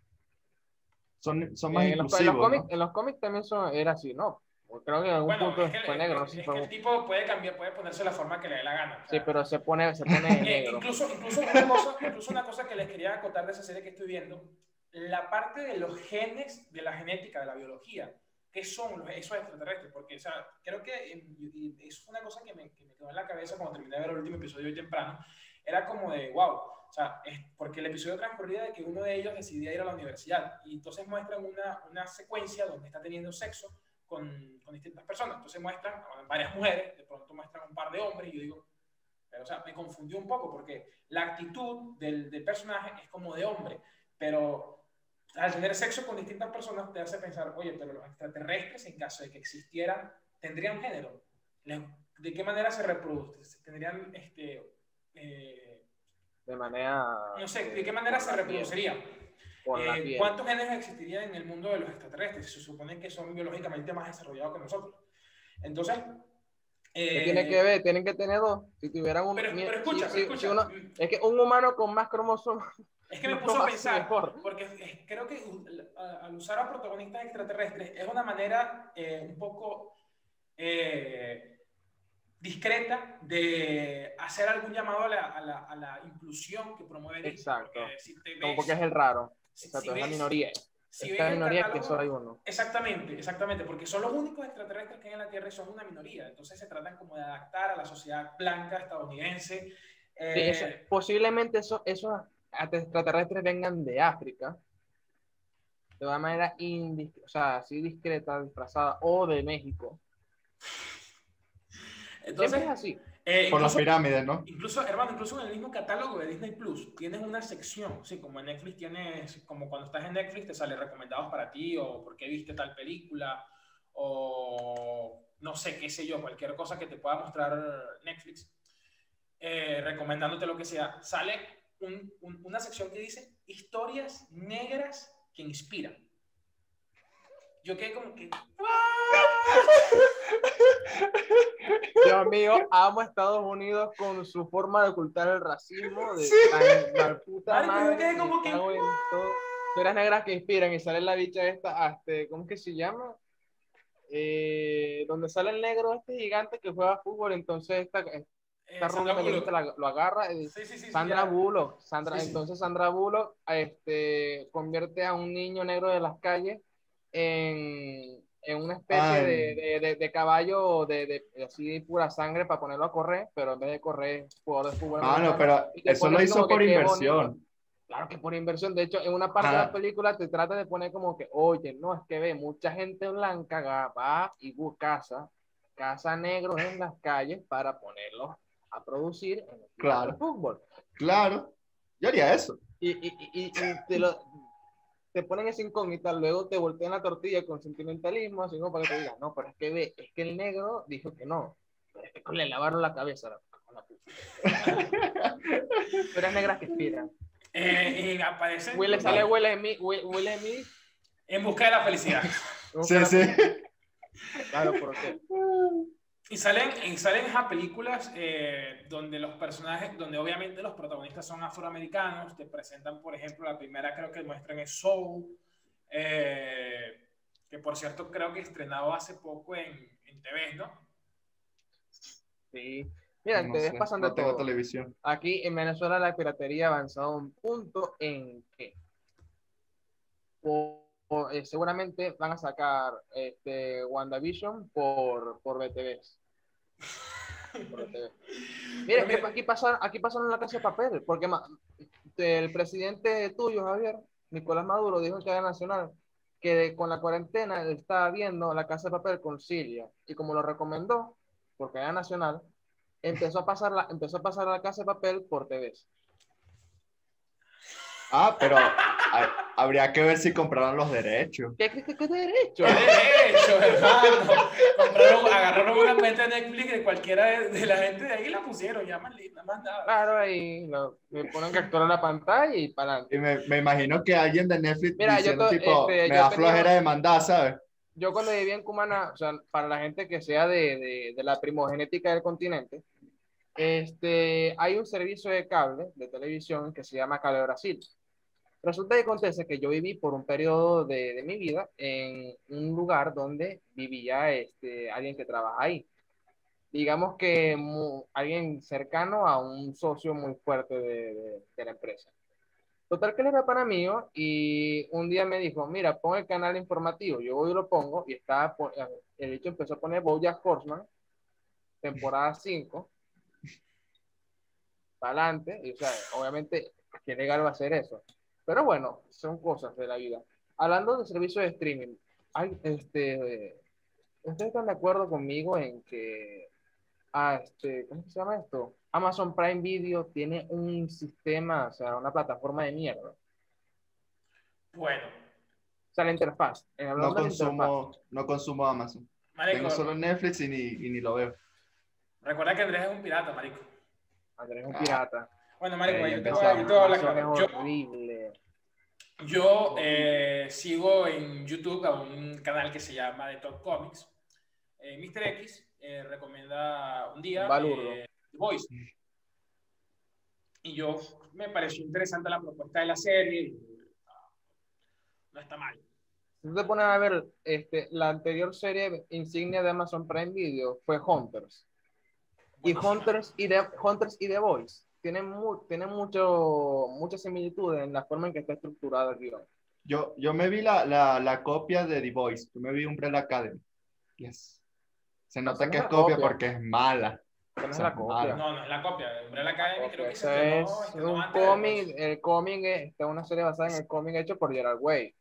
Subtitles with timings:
[1.21, 4.41] Son, son más en, los, cómics, en los cómics también son, era así, ¿no?
[4.85, 6.25] Creo que en algún punto fue negro.
[6.25, 9.05] Es, que el tipo puede cambiar, puede ponerse la forma que le dé la gana.
[9.11, 10.77] sí, pero se pone, se pone eh, negro.
[10.79, 13.91] incluso, incluso, una cosa, incluso una cosa que les quería contar de esa serie que
[13.91, 14.45] estoy viendo,
[14.93, 18.15] la parte de los genes, de la genética, de la biología,
[18.53, 21.25] qué son esos extraterrestres, porque, o sea, creo que
[21.81, 24.03] eso fue una cosa que me, que me, quedó en la cabeza cuando terminé de
[24.03, 25.19] ver el último episodio hoy temprano,
[25.65, 29.15] era como de, wow, o sea, es porque el episodio transcurría de que uno de
[29.15, 33.33] ellos decidía ir a la universidad, y entonces muestran una, una secuencia donde está teniendo
[33.33, 33.69] sexo
[34.07, 38.33] con, con, distintas personas, entonces muestran varias mujeres, de pronto muestran un par de hombres,
[38.33, 38.67] y yo digo,
[39.31, 43.35] pero, o sea, me confundió un poco, porque la actitud del, del personaje es como
[43.37, 43.81] de hombre,
[44.19, 44.80] pero
[45.37, 49.23] al tener sexo con distintas personas te hace pensar, oye, pero los extraterrestres, en caso
[49.23, 51.23] de que existieran, ¿tendrían género?
[51.65, 53.41] ¿De qué manera se reproducen?
[53.65, 54.75] ¿Tendrían, este,
[55.15, 55.83] eh,
[56.45, 57.05] de manera...
[57.39, 58.99] No sé, ¿de qué manera se reproducirían?
[58.99, 62.53] Eh, ¿Cuántos genes existirían en el mundo de los extraterrestres?
[62.53, 64.95] Se supone que son biológicamente más desarrollados que nosotros.
[65.63, 65.99] Entonces...
[66.93, 67.83] ¿Qué tiene que ver?
[67.83, 68.65] Tienen que tener dos.
[68.77, 69.37] Si tuvieran un...
[69.37, 70.69] Pero, escucha, escucha.
[70.99, 72.75] es que un humano con más cromosomas
[73.11, 75.43] es que me puso a pensar, porque creo que
[76.23, 79.95] al usar a protagonistas extraterrestres es una manera eh, un poco,
[80.57, 81.59] eh,
[82.39, 87.33] discreta de hacer algún llamado a la, a la, a la inclusión que promueve Disney.
[87.35, 87.81] Exacto.
[87.81, 89.37] Porque si te Como ves- porque es el raro.
[89.53, 90.51] Exacto, si es la ves- minoría.
[90.91, 92.41] Si el minoría que solo hay uno.
[92.45, 95.85] Exactamente, exactamente, porque son los únicos extraterrestres que hay en la Tierra y son una
[95.85, 96.29] minoría.
[96.29, 99.69] Entonces se tratan como de adaptar a la sociedad blanca estadounidense.
[99.69, 99.75] Sí,
[100.17, 102.21] Eh, eso- posiblemente eso- esos
[102.73, 104.57] extraterrestres vengan de África
[105.99, 109.99] de una manera o sea, así discreta, disfrazada, o de México.
[112.25, 113.03] entonces, Siempre es así.
[113.33, 114.43] Eh, Por las incluso, pirámides, ¿no?
[114.47, 118.41] incluso, hermano, incluso en el mismo catálogo de Disney Plus tienes una sección, sí, como
[118.41, 122.17] en Netflix tienes, como cuando estás en Netflix te sale recomendados para ti o por
[122.17, 123.47] qué viste tal película
[123.93, 127.59] o no sé, qué sé yo, cualquier cosa que te pueda mostrar
[128.05, 128.51] Netflix,
[129.39, 131.35] eh, recomendándote lo que sea, sale
[131.81, 135.97] un- un- una sección que dice historias negras que inspiran.
[137.65, 138.29] Yo quedé como que...
[142.05, 146.15] Dios mío, amo a Estados Unidos con su forma de ocultar el racismo.
[146.15, 146.35] De Sí.
[146.97, 148.51] mal puta madre, me como que,
[149.95, 153.15] negras que inspiran y sale la bicha esta, este, ¿cómo que se llama?
[154.11, 158.27] Eh, donde sale el negro este gigante que juega fútbol, entonces esta, esta
[158.87, 159.15] Eh, rubia
[159.53, 160.33] la- lo agarra.
[160.33, 161.25] y Sí, sí, sí, sí, Sandra.
[161.25, 166.61] Bullock, Sandra, entonces Sandra Bullock este, convierte a un niño negro de las calles
[167.13, 172.47] en, en una especie de, de, de- de caballo de, de- así de pura sangre
[172.47, 175.01] para ponerlo a correr, pero en vez de correr jugador de fútbol.
[175.03, 175.39] Mano, americano.
[175.75, 177.47] pero eso lo hizo por inversión.
[177.87, 178.75] Claro que por inversión.
[178.75, 179.67] De hecho, en una parte de Ajá.
[179.67, 183.09] la película te trata de poner como que, oye, no, es que ve, mucha gente
[183.09, 185.29] blanca va y busca casa,
[185.75, 188.37] casa negros en las calles para ponerlos
[188.71, 190.17] a producir en el Claro.
[190.17, 190.63] fútbol.
[190.95, 191.53] Claro.
[191.99, 192.59] Yo haría eso.
[192.79, 193.53] Y, y, y, y
[193.89, 194.17] te, lo,
[195.13, 198.95] te ponen esa incógnita, luego te voltean la tortilla con sentimentalismo, así como para que
[198.95, 201.57] te digan, no, pero es que ve, es que el negro dijo que no.
[201.93, 203.29] Pero es que le lavaron la cabeza.
[203.31, 205.39] la- con la puta.
[206.15, 207.11] Pero es negras que inspiran.
[207.53, 209.23] Eh, y aparece Will, sale
[209.59, 210.67] Smith, Will, Will Smith,
[211.27, 212.23] en busca de la felicidad.
[212.83, 213.19] Sí, sí.
[214.51, 215.19] Claro, ¿por qué?
[216.33, 221.43] Y salen, y salen esas películas eh, donde los personajes, donde obviamente los protagonistas son
[221.43, 225.27] afroamericanos, te presentan, por ejemplo, la primera creo que muestran es Soul,
[225.91, 227.09] eh,
[227.51, 230.71] que por cierto creo que estrenado hace poco en, en TV, ¿no?
[232.53, 232.89] Sí.
[233.25, 234.39] Mira, No te ves pasando no tengo todo.
[234.39, 234.95] televisión.
[235.03, 238.77] Aquí en Venezuela la piratería ha avanzado a un punto en que
[240.41, 240.81] por-
[241.33, 246.01] eh, seguramente van a sacar este WandaVision por, por BTV.
[248.87, 251.29] Mira, que aquí pasaron, aquí pasaron la casa de papel, porque
[252.17, 253.97] el presidente tuyo, Javier,
[254.31, 255.91] Nicolás Maduro, dijo en cadena nacional
[256.41, 260.35] que con la cuarentena él estaba viendo la casa de papel con Siria, y como
[260.35, 261.17] lo recomendó
[261.57, 262.41] por cadena nacional,
[263.03, 265.73] empezó a pasar la, empezó a pasar la casa de papel por TV.
[268.13, 268.57] Ah, pero
[269.57, 271.55] habría que ver si compraron los derechos.
[271.59, 272.65] ¿Qué, qué, qué, qué derecho?
[272.65, 274.43] ¡Qué derecho, hermano!
[274.79, 278.31] Compraron, agarraron una cuenta de Netflix de cualquiera de, de la gente de ahí y
[278.31, 279.85] la pusieron, ya más linda, más nada.
[279.85, 283.17] Claro, ahí lo, me ponen captura la pantalla y para adelante.
[283.17, 286.09] Y me, me imagino que alguien de Netflix Mira, yo diciendo, to- tipo, este, me
[286.09, 287.55] yo da tenía- flojera de mandar, ¿sabes?
[287.95, 291.23] Yo cuando vivía en Cumana, o sea, para la gente que sea de, de, de
[291.23, 292.83] la primogenética del continente,
[293.57, 297.79] este, hay un servicio de cable, de televisión, que se llama Cable Brasil.
[298.63, 302.77] Resulta que acontece que yo viví por un periodo de, de mi vida en un
[302.77, 305.87] lugar donde vivía este, alguien que trabaja ahí.
[306.71, 312.11] Digamos que mu- alguien cercano a un socio muy fuerte de, de- de la empresa.
[312.89, 316.57] Total que él era para mí y un día me dijo, mira, pon el canal
[316.57, 317.21] informativo.
[317.21, 318.57] Yo voy y lo pongo y estaba,
[319.17, 320.83] el hecho empezó a poner Bojack Horseman,
[321.81, 322.91] temporada 5,
[324.99, 325.61] para adelante.
[325.65, 326.73] Y, o sea, obviamente,
[327.07, 328.03] qué legal va a ser eso.
[328.51, 330.21] Pero bueno, son cosas de la vida.
[330.57, 331.95] Hablando de servicios de streaming,
[332.35, 333.57] hay, este,
[334.25, 336.51] ¿ustedes están de acuerdo conmigo en que,
[337.13, 338.75] ah, este, ¿cómo se llama esto?
[338.91, 343.13] Amazon Prime Video tiene un sistema, o sea, una plataforma de mierda.
[344.75, 345.05] Bueno,
[345.93, 346.67] O sea, la interfaz.
[346.77, 347.23] No la interfaz.
[347.23, 349.09] consumo, no consumo Amazon.
[349.35, 351.37] marico, Tengo solo Netflix y ni, y ni lo veo.
[352.23, 353.61] recuerda que Andrés es un pirata, marico.
[354.39, 354.79] Andrés es un Ah.
[354.81, 355.29] pirata.
[355.61, 357.35] Bueno, marico, Eh, yo, te voy, yo te voy a hablar claro.
[357.37, 357.47] Yo.
[359.27, 364.09] Yo eh, sigo en YouTube a un canal que se llama The Top Comics.
[364.79, 365.23] Eh, Mr.
[365.41, 368.67] X eh, recomienda un día eh, The Voice.
[370.63, 370.99] Y yo
[371.33, 373.55] me pareció interesante la propuesta de la serie.
[374.07, 374.31] ah,
[375.33, 375.79] No está mal.
[376.41, 380.81] Si tú te pones a ver, este, la anterior serie insignia de Amazon Prime Video
[380.87, 381.67] fue Hunters.
[382.63, 387.93] Y Hunters y, The, Hunters y The Boys tienen, mu tienen mucho, muchas similitudes en
[387.93, 389.43] la forma en que está estructurado el guion.
[389.85, 393.21] Yo, yo me vi la, la, la copia de The Voice, yo me vi Umbrella
[393.21, 393.61] Academy.
[394.17, 394.63] Yes.
[395.27, 396.29] Se nota no que es es la copia copia.
[396.29, 397.21] porque es mala.
[397.57, 398.15] No es Esa la es copia.
[398.15, 398.37] mala.
[398.37, 399.07] No, no es la copia.
[399.27, 403.71] Umbrella Academy creo que se es estrenó un cómic, el cómic es una serie basada
[403.71, 405.15] en el cómic hecho por Gerard Way.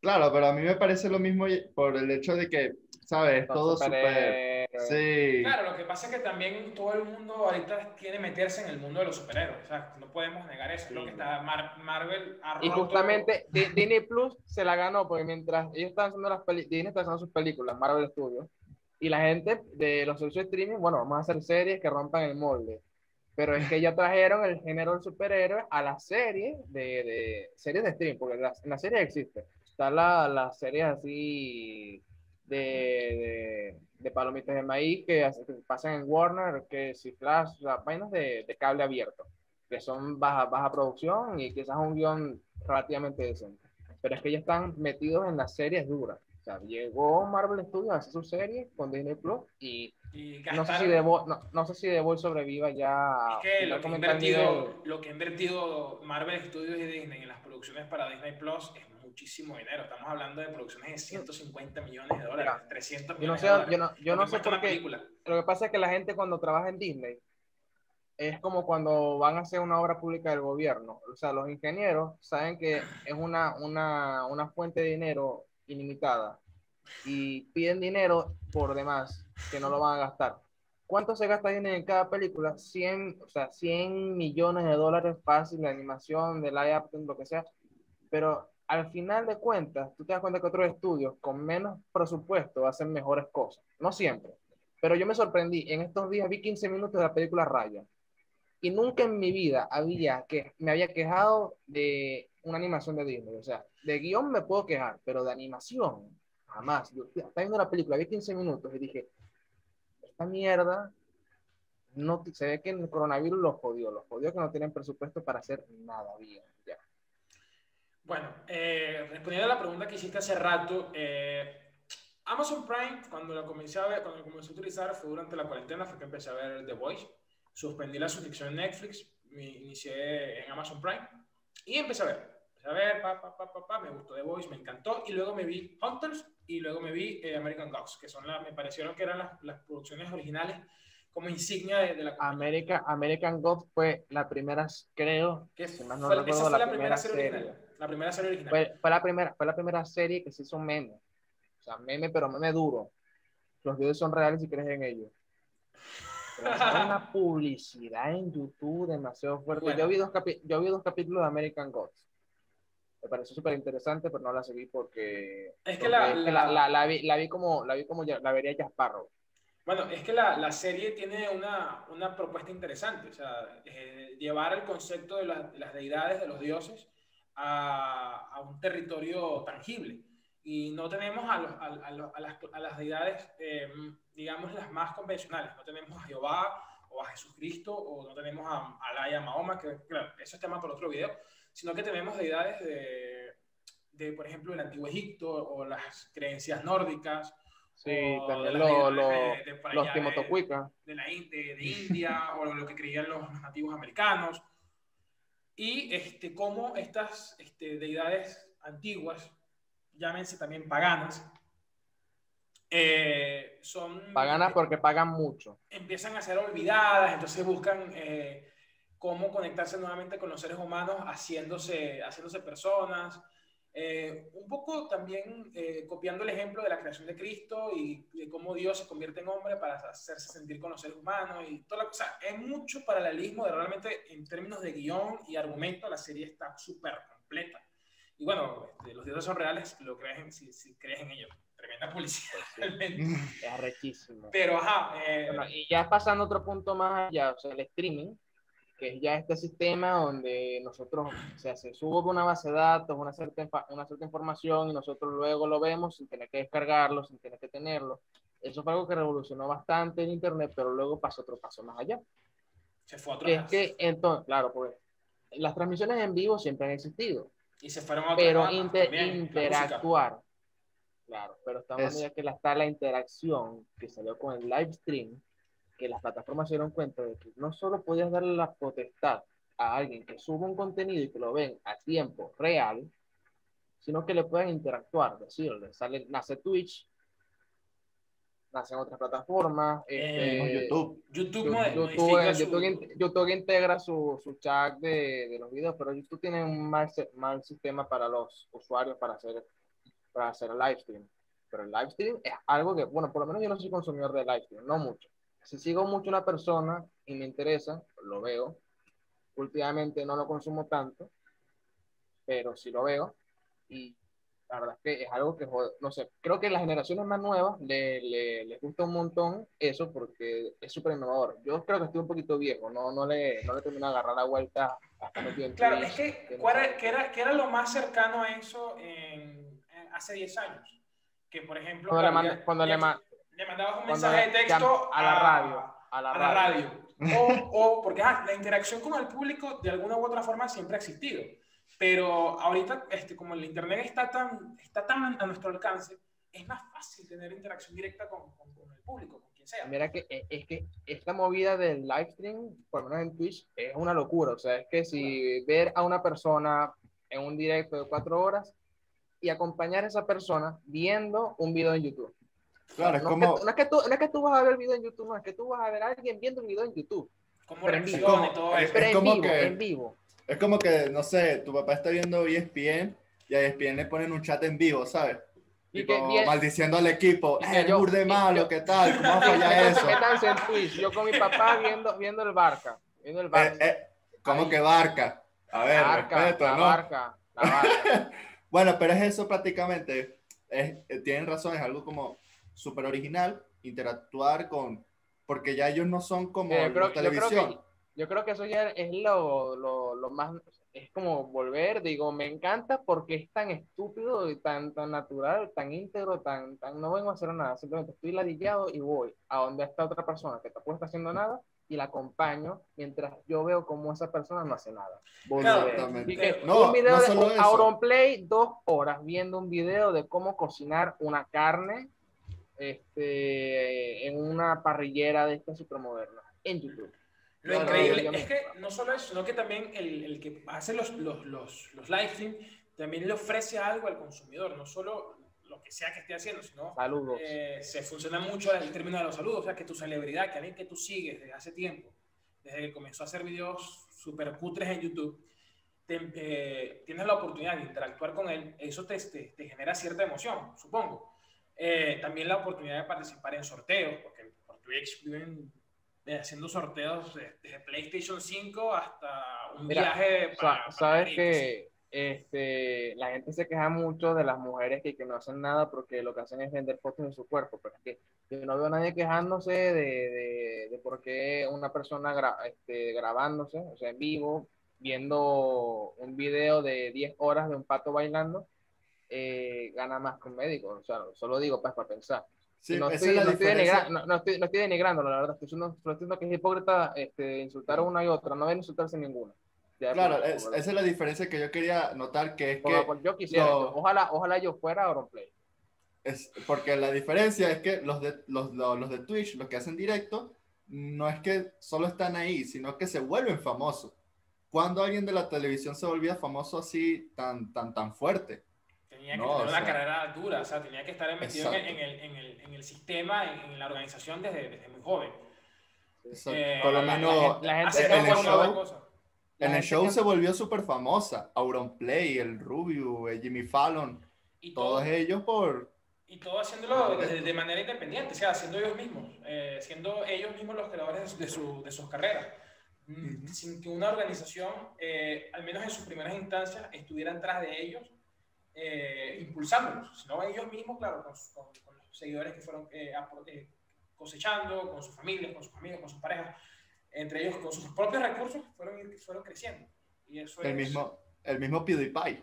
[0.00, 2.72] Claro, pero a mí me parece lo mismo por el hecho de que,
[3.04, 3.46] ¿sabes?
[3.46, 4.51] Todo súper...
[4.80, 5.42] Sí.
[5.42, 8.78] Claro, lo que pasa es que también todo el mundo ahorita quiere meterse en el
[8.78, 9.64] mundo de los superhéroes.
[9.64, 10.86] O sea, no podemos negar eso.
[10.88, 15.06] Es lo que está Mar- Marvel ha Y justamente Di- Disney Plus se la ganó
[15.06, 18.46] porque mientras ellos estaban haciendo las películas, Disney está haciendo sus películas, Marvel Studios,
[18.98, 22.22] y la gente de los servicios de streaming, bueno, vamos a hacer series que rompan
[22.22, 22.80] el molde.
[23.34, 27.82] Pero es que ya trajeron el género del superhéroe a la serie de, de series
[27.84, 29.46] de streaming, porque en la, en la serie existe.
[29.64, 32.02] Están la- las series así
[32.44, 37.46] de, de, de palomitas de maíz que, que pasan en Warner, que si sea,
[37.84, 39.26] vainas de, de cable abierto
[39.72, 43.66] que son baja, baja producción y quizás un guion relativamente decente.
[44.02, 46.18] Pero es que ya están metidos en las series duras.
[46.42, 50.66] O sea, llegó Marvel Studios a hacer su serie con Disney Plus y Y no
[50.66, 53.16] sé, si Voice, no, no sé si Voice sobreviva ya.
[53.42, 57.40] Es que lo que, invertido, lo que ha invertido Marvel Studios y Disney en las
[57.40, 59.82] producciones para Disney Plus es muchísimo dinero.
[59.82, 63.46] Estamos hablando de producciones de 150 millones de dólares, Mira, 300 Yo no millones sé,
[63.46, 63.70] de dólares.
[63.72, 64.80] yo no, yo no sé por qué.
[64.80, 67.18] Lo que pasa es que la gente cuando trabaja en Disney
[68.16, 71.00] es como cuando van a hacer una obra pública del gobierno.
[71.12, 76.40] O sea, los ingenieros saben que es una, una, una fuente de dinero ilimitada
[77.04, 80.38] y piden dinero por demás que no lo van a gastar.
[80.86, 82.56] ¿Cuánto se gasta Disney en cada película?
[82.56, 87.26] 100, o sea, 100 millones de dólares fácil de animación, de live action, lo que
[87.26, 87.44] sea.
[88.10, 92.66] Pero al final de cuentas, tú te das cuenta que otros estudios con menos presupuesto
[92.66, 93.62] hacen mejores cosas.
[93.78, 94.32] No siempre.
[94.80, 95.70] Pero yo me sorprendí.
[95.70, 97.84] En estos días vi 15 minutos de la película Raya.
[98.62, 103.36] Y nunca en mi vida había que, me había quejado de una animación de Disney.
[103.36, 106.08] O sea, de guion me puedo quejar, pero de animación,
[106.46, 106.90] jamás.
[106.92, 109.10] Yo estaba viendo la película, vi 15 minutos y dije,
[110.00, 110.90] esta mierda,
[111.92, 115.40] no, se ve que el coronavirus los jodió, los jodió que no tienen presupuesto para
[115.40, 116.42] hacer nada bien.
[116.66, 116.78] Ya.
[118.04, 121.58] Bueno, eh, respondiendo a la pregunta que hiciste hace rato, eh,
[122.24, 125.44] Amazon Prime, cuando la comencé a ver, cuando la comencé a utilizar fue durante la
[125.44, 127.06] cuarentena, fue que empecé a ver The Voice.
[127.52, 131.08] Suspendí la suscripción en Netflix, me inicié en Amazon Prime
[131.64, 132.32] y empecé a ver.
[132.56, 135.12] Empecé a ver, pa, pa, pa, pa, pa, me gustó The Voice, me encantó y
[135.12, 138.52] luego me vi Hunters y luego me vi eh, American Gods, que son las, me
[138.52, 140.56] parecieron que eran las, las producciones originales
[141.12, 142.16] como insignia de, de la.
[142.20, 146.50] America, American Gods fue la primera, creo, Que si mal no fue- recuerdo, esa fue
[146.52, 147.38] la la primera primera serie serie.
[147.38, 147.61] original.
[147.82, 148.48] La primera serie original.
[148.50, 150.92] Fue, fue la primera, fue la primera serie que se hizo meme.
[151.58, 152.92] O sea, meme, pero meme duro.
[153.64, 155.10] Los videos son reales si crees en ellos.
[156.36, 159.64] Pero una publicidad en YouTube demasiado fuerte.
[159.64, 159.80] Bueno.
[159.80, 160.12] Yo, vi dos
[160.44, 162.06] yo vi dos capítulos de American Gods.
[163.02, 166.68] Me pareció súper interesante, pero no la seguí porque, Es que porque la- la- la,
[166.68, 169.10] la- vi, la vi como la vi como ya- la vería Jasparro.
[169.66, 174.52] Bueno, es que la, la serie tiene una, una propuesta interesante, o sea, eh, llevar
[174.52, 176.88] el concepto de, de las deidades, de los dioses,
[177.36, 180.00] a, a un territorio tangible.
[180.44, 183.70] Y no tenemos a, los- a, los- las, a las deidades, eh,
[184.12, 185.54] digamos, las más convencionales.
[185.56, 189.58] No tenemos a Jehová o a Jesucristo, o no tenemos a Alá y a Mahoma,
[189.60, 191.10] que claro, eso es tema para otro video,
[191.52, 193.32] sino que tenemos deidades de,
[193.92, 197.34] de, por ejemplo, el Antiguo Egipto o las creencias nórdicas.
[197.74, 197.90] Sí,
[198.28, 199.58] también los deidades de- de
[200.10, 200.16] de-
[200.84, 201.10] de, la,
[201.62, 204.42] India o lo que creían los nativos americanos.
[205.56, 209.30] Y este, cómo estas este, deidades antiguas,
[209.94, 211.24] llámense también paganas,
[212.70, 214.14] eh, son...
[214.14, 215.60] Paganas porque pagan mucho.
[215.68, 218.50] Empiezan a ser olvidadas, entonces buscan eh,
[218.96, 223.20] cómo conectarse nuevamente con los seres humanos haciéndose, haciéndose personas.
[223.74, 228.28] Eh, un poco también eh, copiando el ejemplo de la creación de Cristo y de
[228.28, 231.84] cómo Dios se convierte en hombre para hacerse sentir con los seres humanos y toda
[231.84, 232.18] la cosa.
[232.20, 236.98] Es mucho paralelismo de realmente en términos de guion y argumento, la serie está súper
[237.08, 237.60] completa.
[238.18, 241.30] Y bueno, este, los dioses son reales, lo crees en, si, si crees en ellos.
[241.56, 243.02] Tremenda publicidad, realmente.
[243.42, 244.28] Es arrechísimo.
[244.30, 247.60] Pero, ajá, eh, Bueno, y ya pasando a otro punto más allá, o sea, el
[247.60, 248.14] streaming,
[248.82, 252.98] que es ya este sistema donde nosotros, o sea, se sube una base de datos,
[252.98, 257.16] una cierta, una cierta información y nosotros luego lo vemos sin tener que descargarlo, sin
[257.20, 258.00] tener que tenerlo.
[258.40, 262.00] Eso fue algo que revolucionó bastante el Internet, pero luego pasó otro paso más allá.
[262.86, 264.74] se fue a otro Que es que, entonces, claro, pues
[265.30, 268.86] las transmisiones en vivo siempre han existido, Y se fueron a otro pero lado inter-
[268.86, 270.18] también, interactuar,
[271.06, 274.72] claro, pero estamos Es- viendo que la- está la interacción que salió con el live
[274.72, 275.22] stream,
[275.82, 279.20] que las plataformas se dieron cuenta de que no solo podías darle la potestad
[279.56, 282.88] a alguien que sube un contenido y que lo ven a tiempo real,
[283.80, 286.86] sino que le pueden interactuar, decirle, sale, nace Twitch,
[288.52, 291.02] nacen otras plataformas, Eh, este, YouTube.
[291.10, 291.90] YouTube, YouTube,
[292.36, 296.44] su- YouTube in- YouTube integra su, su chat de, de los videos, pero YouTube tiene
[296.44, 299.44] un mal, mal sistema para los usuarios para hacer,
[300.12, 301.08] para hacer live stream.
[301.50, 304.12] Pero el live stream es algo que, bueno, por lo menos yo no soy consumidor
[304.12, 305.08] de live stream, no mucho.
[305.44, 308.58] Si sigo mucho una persona y me interesa, lo veo.
[309.36, 311.10] Últimamente no lo consumo tanto,
[312.24, 313.14] pero sí lo veo.
[313.68, 313.96] Y
[314.50, 315.48] la verdad es que es algo que,
[315.80, 319.90] no sé, creo que las generaciones más nuevas le, le- les gusta un montón eso
[319.92, 321.38] porque es súper innovador.
[321.42, 324.14] Yo creo que estoy un poquito viejo, no, no, le, no le termino de agarrar
[324.16, 327.32] la vuelta hasta metido en Claro, es que, que ¿cuál era, qué era, qué era
[327.32, 330.68] lo más cercano a eso en, en- hace 10 años?
[331.30, 332.76] Que, por ejemplo, Cuando ya- cuando le
[333.36, 336.70] le mandabas un cuando mensaje de texto a la radio, a la a la radio.
[336.70, 337.18] radio.
[337.18, 340.76] O, o porque ah, la interacción con el público de alguna u otra forma siempre
[340.76, 341.22] ha existido.
[341.78, 345.98] Pero ahorita, este, como el Internet está tan, está tan a nuestro alcance,
[346.30, 349.64] es más fácil tener interacción directa con, con- con el público, con quien sea.
[349.66, 353.48] Mira que es, es que esta movida del live stream, por lo menos en Twitch,
[353.56, 354.32] es una locura.
[354.32, 356.72] O sea, es que si ver a una persona
[357.10, 358.54] en un directo de cuatro horas
[359.20, 362.14] y acompañar a esa persona viendo un video en YouTube.
[362.76, 364.38] Claro, es no, como, es que, no, es que tú, no es que tú vas
[364.38, 366.18] a ver el video en YouTube, no, es que tú vas a ver a alguien
[366.20, 367.10] viendo el video en YouTube.
[367.46, 367.98] Cómo pero en vivo.
[367.98, 368.72] reacciona y Es todo como- eso.
[368.72, 369.96] Pero en como vivo, que- en vivo.
[370.26, 372.96] es como que, no sé, tu papá está viendo ESPN
[373.28, 375.18] y a ESPN le ponen un chat en vivo, ¿sabes?
[375.74, 378.42] Y Tipo, que bien- maldiciendo al equipo, y "Eh, que el yo- burde y malo,
[378.42, 378.96] yo- ¿qué tal?
[378.96, 380.26] ¿Cómo apoya eso?
[380.26, 380.72] En Twitch.
[380.74, 382.78] Yo con mi papá viendo, viendo el Barca.
[383.02, 383.64] Viendo el Barca.
[383.64, 383.86] Eh, eh,
[384.22, 384.48] ¿Cómo Ahí.
[384.50, 385.22] que barca?
[385.50, 386.62] A ver, Barca, respeto, la ¿no?
[386.62, 388.10] Barca, la Barca.
[388.50, 390.18] Bueno, pero es eso prácticamente.
[390.48, 392.18] Es, eh, tienen razón, es algo como
[392.54, 394.84] súper original, interactuar con,
[395.26, 397.48] porque ya ellos no son como Eh, creo, la yo creo televisión.
[397.54, 397.58] que,
[397.94, 400.32] yo creo que eso ya es lo, lo, lo más,
[400.72, 405.72] es como volver, digo, me encanta porque es tan estúpido y tan, tan natural, tan
[405.72, 409.64] íntegro, tan, tan, no vengo a hacer nada, simplemente estoy ladillado y voy a donde
[409.64, 413.92] está otra persona que tampoco está haciendo nada y la acompaño mientras yo veo cómo
[413.92, 415.00] esa persona no hace nada.
[415.26, 415.66] Claro,
[416.04, 417.36] que No, un video no de.
[417.38, 421.88] Auronplay, dos horas viendo un video de cómo cocinar una carne
[422.70, 426.92] este, en una parrillera de esta supermoderna en YouTube.
[427.42, 430.90] Lo increíble es que no solo eso, sino que también el, el que hace los,
[430.90, 432.36] los, los, los live stream
[432.76, 436.72] también le ofrece algo al consumidor, no solo lo que sea que esté haciendo, sino
[436.74, 437.20] Saludos.
[437.22, 440.38] eh, se funciona mucho el término de los saludos, o sea, que tu celebridad, que
[440.38, 441.92] alguien que tú sigues desde hace tiempo,
[442.44, 445.28] desde que comenzó a hacer videos super cutres en YouTube,
[445.84, 450.04] te- eh, tienes la oportunidad de interactuar con él, eso te, te, te genera cierta
[450.04, 451.11] emoción, supongo.
[451.56, 455.52] Eh, también la oportunidad de participar en sorteos, porque por Twitch viven
[456.06, 460.58] eh, haciendo sorteos de- desde PlayStation 5 hasta un Mira, viaje Sa- para...
[460.60, 461.16] para Sabes París.
[461.16, 465.70] que este, la gente se queja mucho de las mujeres que, que no hacen nada
[465.70, 468.56] porque lo que hacen es vender fotos de su cuerpo, pero es que yo no
[468.56, 473.76] veo a nadie quejándose de, de, de por qué una persona gra- este, grabándose, o
[473.76, 478.48] sea, en vivo, viendo un video de 10 horas de un pato bailando,
[479.14, 480.68] eh, gana más que un médico.
[480.68, 482.24] O sea, solo digo pues, para pensar.
[482.60, 485.16] Sí, no, estoy, es la no, estoy denigra- no- no estoy, no estoy denigrándolo, la
[485.20, 485.34] verdad.
[485.34, 488.34] Estoy diciendo, estoy diciendo que es hipócrita este, insultar a una y otra.
[488.36, 489.34] No deben insultarse ninguna.
[489.80, 492.58] Ya, Claro, por- es- por- esa es la diferencia que yo quería notar, que es
[492.62, 495.28] por- que yo quisiera, lo- ojalá, ojalá yo fuera Auronplay.
[496.04, 499.56] Es, porque la diferencia es que los de, los, los, los de Twitch, los que
[499.56, 500.32] hacen directo,
[500.68, 503.92] no es que solo están ahí, sino que se vuelven famosos.
[504.50, 508.42] Cuando alguien de la televisión se volvía famoso así tan, tan, tan fuerte?
[509.02, 511.64] Tenía que No, tener una sea- carrera dura, o sea, tenía que estar metido en,
[511.66, 515.10] en el, en, el, en el sistema, en, en la organización desde, desde muy joven.
[516.04, 518.64] Eh, por lo la- menos la gente Hacer en el show.
[519.38, 521.32] La en el gente show se volvió súper famosa.
[521.34, 524.06] Auronplay, el Rubio, el Jimmy Fallon,
[524.40, 525.72] Y todo, todos ellos por...
[526.06, 530.32] y todo haciéndolo de, de manera independiente, o sea, siendo ellos mismos, eh, siendo ellos
[530.36, 532.28] mismos los creadores de, su- de sus carreras,
[532.84, 537.62] Mm, sin que una organización, eh, al menos en sus primeras instancias, estuviera detrás de
[537.62, 537.88] ellos,
[538.54, 542.92] eh, impulsándolos, sino ellos mismos, claro, con, con- con los seguidores que fueron eh,
[543.26, 543.48] eh,
[543.96, 546.36] cosechando, con sus familias, con sus amigos, con sus parejas,
[546.90, 549.66] entre ellos con sus propios recursos, fueron, fueron creciendo.
[550.08, 552.22] Y eso El es- mismo, el mismo PewDiePie.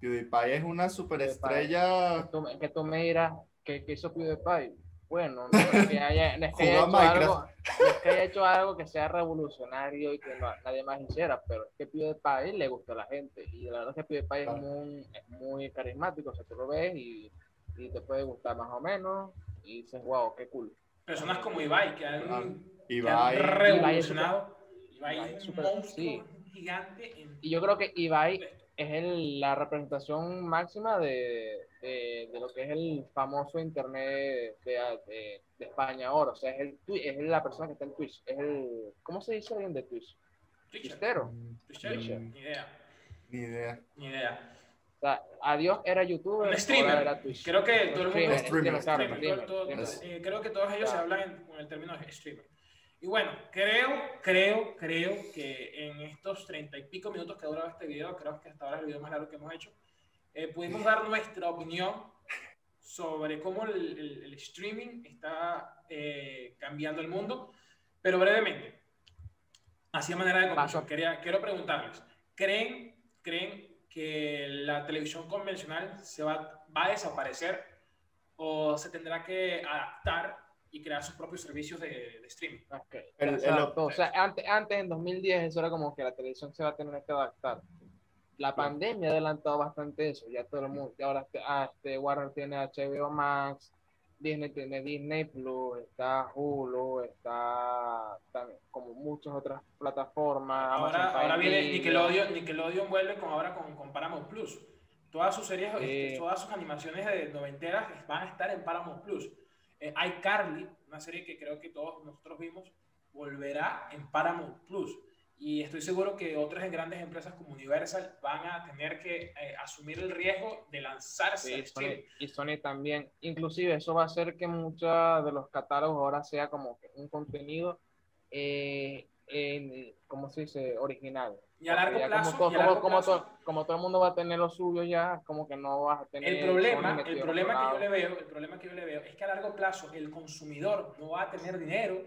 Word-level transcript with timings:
PewDiePie 0.00 0.54
es 0.56 0.64
una 0.64 0.88
superestrella. 0.88 2.28
Tú, 2.30 2.40
me- 2.42 2.58
que 2.58 2.68
tú 2.68 2.84
me 2.84 3.02
dirás 3.04 3.32
que, 3.64 3.84
que 3.84 3.92
hizo 3.92 4.12
PewDiePie. 4.14 4.74
Bueno, 5.10 5.48
no 5.48 5.58
es 5.58 5.88
que 5.88 5.98
haya, 5.98 6.36
no 6.38 6.46
es 6.46 6.54
que 6.56 6.62
haya 6.62 6.78
hecho 6.86 6.96
algo, 6.96 7.34
no 7.80 7.86
es 7.88 7.96
que 8.00 8.08
haya 8.10 8.22
hecho 8.22 8.44
algo 8.44 8.76
que 8.76 8.86
sea 8.86 9.08
revolucionario 9.08 10.14
y 10.14 10.20
que 10.20 10.36
no- 10.36 10.54
nadie 10.64 10.84
más 10.84 11.00
hiciera, 11.00 11.42
pero 11.48 11.64
es 11.64 11.70
que 11.76 11.86
PewDiePie 11.88 12.52
le 12.56 12.68
gusta 12.68 12.92
a 12.92 12.96
la 12.96 13.06
gente 13.06 13.44
y 13.52 13.64
la 13.64 13.78
verdad 13.80 13.88
es 13.90 13.96
que 13.96 14.04
PewDiePie 14.04 14.44
Claro. 14.44 14.56
es, 14.56 14.62
muy, 14.62 15.00
es 15.12 15.28
muy 15.28 15.70
carismático, 15.72 16.30
o 16.30 16.34
sea, 16.34 16.44
tú 16.44 16.54
lo 16.54 16.68
ves 16.68 16.94
y, 16.94 17.30
y 17.76 17.88
te 17.90 18.00
puede 18.02 18.22
gustar 18.22 18.56
más 18.56 18.68
o 18.70 18.80
menos 18.80 19.32
y 19.64 19.82
dices, 19.82 20.00
wow, 20.04 20.32
qué 20.36 20.48
cool. 20.48 20.72
personas 21.04 21.38
como 21.38 21.60
Ibai, 21.60 21.96
que 21.96 22.06
han, 22.06 22.22
Ah, 22.30 22.42
que 22.86 22.94
Ibai. 22.94 23.36
han 23.36 23.42
revolucionado. 23.58 24.56
Ibai, 24.92 25.16
Ibai 25.16 25.28
es 25.30 25.34
un 25.34 25.40
super- 25.40 25.64
monstruo 25.64 25.84
sí. 25.96 26.22
gigante 26.52 27.20
en 27.20 27.36
Y 27.40 27.50
yo 27.50 27.60
creo 27.60 27.76
que 27.76 27.92
Ibai 27.96 28.48
es 28.82 28.90
el- 28.92 29.40
la 29.40 29.54
representación 29.54 30.46
máxima 30.48 30.98
de, 30.98 31.66
de, 31.82 32.28
de 32.32 32.40
lo 32.40 32.48
que 32.52 32.62
es 32.64 32.70
el 32.70 33.04
famoso 33.14 33.58
internet 33.58 34.56
de, 34.64 34.72
de- 35.06 35.42
de 35.58 35.64
España 35.66 36.08
ahora. 36.08 36.32
O 36.32 36.36
sea, 36.36 36.50
es, 36.52 36.60
el, 36.60 36.78
es 36.88 37.18
la 37.18 37.42
persona 37.42 37.66
que 37.66 37.72
está 37.74 37.84
en 37.84 37.94
Twitch. 37.94 38.22
Es 38.26 38.38
el, 38.38 38.92
¿Cómo 39.02 39.20
se 39.20 39.34
dice 39.34 39.52
alguien 39.54 39.74
de 39.74 39.82
Twitch? 39.82 40.16
Twitcher. 40.70 40.90
Twitchero. 40.98 41.32
Twitcher, 41.66 41.94
Twitcher. 41.94 42.20
Ni 42.20 42.38
idea, 42.40 42.66
Ni 43.30 43.38
idea. 43.40 43.80
ni 43.96 44.06
idea. 44.06 44.56
O 44.96 45.00
sea, 45.00 45.22
adiós 45.42 45.80
era 45.84 46.02
youtuber, 46.04 46.50
Un 46.50 46.56
streamer. 46.58 46.98
era 47.02 47.20
Twitch. 47.20 47.42
Creo 47.44 47.64
que 47.64 47.72
todo 47.94 48.02
el 48.02 48.28
mundo. 48.28 48.36
Creo 50.22 50.40
que 50.42 50.50
todos 50.50 50.72
ellos 50.74 50.90
se 50.90 50.96
hablan 50.96 51.20
en- 51.22 51.44
con 51.46 51.58
el 51.58 51.68
término 51.68 51.96
de 51.96 52.12
streamer. 52.12 52.44
Y 53.00 53.06
bueno, 53.06 53.32
creo, 53.50 53.88
creo, 54.22 54.76
creo 54.76 55.16
que 55.32 55.86
en 55.88 56.00
estos 56.02 56.46
treinta 56.46 56.76
y 56.76 56.84
pico 56.84 57.10
minutos 57.10 57.38
que 57.38 57.46
ha 57.46 57.48
durado 57.48 57.68
este 57.68 57.86
video, 57.86 58.14
creo 58.16 58.38
que 58.40 58.50
hasta 58.50 58.64
ahora 58.66 58.76
es 58.76 58.80
el 58.82 58.86
video 58.88 59.00
más 59.00 59.10
largo 59.10 59.28
que 59.28 59.36
hemos 59.36 59.52
hecho, 59.54 59.72
eh, 60.34 60.48
pudimos 60.48 60.84
dar 60.84 61.08
nuestra 61.08 61.48
opinión 61.48 62.12
sobre 62.78 63.40
cómo 63.40 63.64
el, 63.64 63.98
el- 63.98 64.24
el 64.24 64.34
streaming 64.34 65.02
está 65.06 65.82
eh, 65.88 66.56
cambiando 66.58 67.00
el 67.00 67.08
mundo, 67.08 67.52
pero 68.02 68.18
brevemente, 68.18 68.78
así 69.92 70.12
de 70.12 70.18
manera 70.18 70.40
de 70.40 70.48
conclusión, 70.48 70.86
quería, 70.86 71.20
quiero 71.20 71.40
preguntarles, 71.40 72.02
¿creen, 72.34 72.94
¿creen 73.22 73.78
que 73.88 74.46
la 74.48 74.84
televisión 74.86 75.26
convencional 75.26 75.98
se 76.04 76.22
va, 76.22 76.64
va 76.76 76.84
a 76.86 76.90
desaparecer 76.90 77.64
o 78.36 78.76
se 78.76 78.90
tendrá 78.90 79.24
que 79.24 79.62
adaptar 79.66 80.36
y 80.72 80.82
crear 80.82 81.02
sus 81.02 81.14
propios 81.16 81.42
servicios 81.42 81.80
de, 81.80 81.88
de 81.88 82.26
streaming? 82.26 82.60
Ok. 82.70 82.94
El- 83.18 83.34
O 83.34 83.38
sea, 83.38 83.56
el-. 83.56 83.72
O 83.76 83.90
sea, 83.90 84.12
antes, 84.14 84.46
antes, 84.46 84.78
en 84.78 84.88
2010, 84.88 85.44
eso 85.44 85.60
era 85.60 85.70
como 85.70 85.94
que 85.94 86.04
la 86.04 86.12
televisión 86.14 86.52
se 86.54 86.62
va 86.62 86.70
a 86.70 86.76
tener 86.76 87.02
que 87.04 87.12
adaptar. 87.12 87.60
La 88.38 88.54
pandemia 88.54 89.08
ha 89.10 89.12
adelantado 89.12 89.58
bastante 89.58 90.08
eso. 90.08 90.26
Ya 90.30 90.44
todo 90.44 90.62
el 90.62 90.68
mundo, 90.68 90.94
ya 90.98 91.06
ahora 91.06 91.20
este, 91.20 91.40
ah, 91.44 91.70
este, 91.74 91.98
Warner 91.98 92.30
tiene 92.30 92.56
HBO 92.56 93.10
Max, 93.10 93.70
Disney 94.18 94.48
tiene 94.50 94.80
Disney 94.82 95.24
Plus, 95.24 95.78
está 95.80 96.30
Hulu, 96.34 97.00
está 97.00 98.18
también 98.32 98.58
como 98.70 98.94
muchas 98.94 99.34
otras 99.34 99.60
plataformas. 99.78 100.72
Ahora, 100.78 101.20
ahora 101.20 101.36
viene. 101.36 101.72
Nickelodeon, 101.72 102.32
Nickelodeon 102.32 102.88
vuelve 102.88 103.16
con, 103.16 103.28
ahora 103.30 103.54
con, 103.54 103.74
con 103.76 103.92
Paramount 103.92 104.28
Plus. 104.28 104.58
Todas 105.10 105.34
sus 105.34 105.46
series, 105.46 105.74
este, 105.74 106.14
todas 106.18 106.40
sus 106.40 106.50
animaciones 106.52 107.04
de 107.04 107.28
noventeras 107.32 107.88
van 108.06 108.28
a 108.28 108.30
estar 108.30 108.50
en 108.50 108.62
Paramount 108.64 109.02
Plus. 109.02 109.28
Eh, 109.80 109.94
iCarly, 110.08 110.68
una 110.88 111.00
serie 111.00 111.24
que 111.24 111.38
creo 111.38 111.58
que 111.58 111.70
todos 111.70 112.04
nosotros 112.04 112.38
vimos, 112.38 112.70
volverá 113.12 113.88
en 113.92 114.10
Paramount 114.10 114.58
Plus. 114.66 114.96
Y 115.38 115.62
estoy 115.62 115.80
seguro 115.80 116.16
que 116.16 116.36
otras 116.36 116.70
grandes 116.70 117.00
empresas 117.00 117.32
como 117.32 117.48
Universal 117.48 118.18
van 118.22 118.44
a 118.46 118.62
tener 118.66 119.00
que 119.02 119.32
eh, 119.40 119.54
asumir 119.58 119.98
el 119.98 120.10
riesgo 120.10 120.66
de 120.70 120.82
lanzarse 120.82 121.64
Sí. 121.64 121.66
Sony, 121.66 122.04
y 122.18 122.28
Sony 122.28 122.58
también. 122.62 123.10
Inclusive 123.22 123.74
eso 123.74 123.94
va 123.94 124.02
a 124.02 124.06
hacer 124.06 124.36
que 124.36 124.46
muchos 124.46 125.24
de 125.24 125.32
los 125.32 125.48
catálogos 125.48 125.96
ahora 125.96 126.22
sea 126.22 126.50
como 126.50 126.78
un 126.94 127.08
contenido, 127.08 127.80
eh, 128.30 129.08
en, 129.28 129.94
¿cómo 130.06 130.28
se 130.28 130.42
dice? 130.42 130.76
Original. 130.76 131.34
Y 131.60 131.68
a 131.68 131.74
largo 131.74 131.98
plazo, 132.06 132.38
como, 132.38 132.50
y 132.50 132.54
a 132.54 132.58
todo, 132.58 132.66
largo 132.66 132.80
como, 132.80 132.96
plazo- 132.98 133.20
todo, 133.20 133.30
como 133.44 133.64
todo 133.66 133.76
el 133.76 133.82
mundo 133.82 134.00
va 134.00 134.08
a 134.08 134.14
tener 134.14 134.38
lo 134.38 134.48
suyo 134.48 134.82
ya, 134.82 135.20
como 135.24 135.46
que 135.46 135.56
no 135.56 135.82
vas 135.82 136.00
a 136.00 136.06
tener... 136.06 136.32
El 136.32 136.40
problema, 136.40 137.00
el 137.00 137.20
problema 137.20 137.52
que 137.52 137.72
yo 137.74 137.78
le 137.78 137.88
veo, 137.88 138.18
el 138.18 138.24
problema 138.24 138.58
que 138.58 138.68
yo 138.68 138.74
le 138.74 138.84
veo 138.84 139.00
es 139.02 139.14
que 139.14 139.24
a 139.24 139.26
largo 139.28 139.54
plazo 139.54 139.90
el 139.92 140.10
consumidor 140.10 140.94
no 140.98 141.10
va 141.10 141.22
a 141.22 141.30
tener 141.30 141.58
dinero 141.58 141.98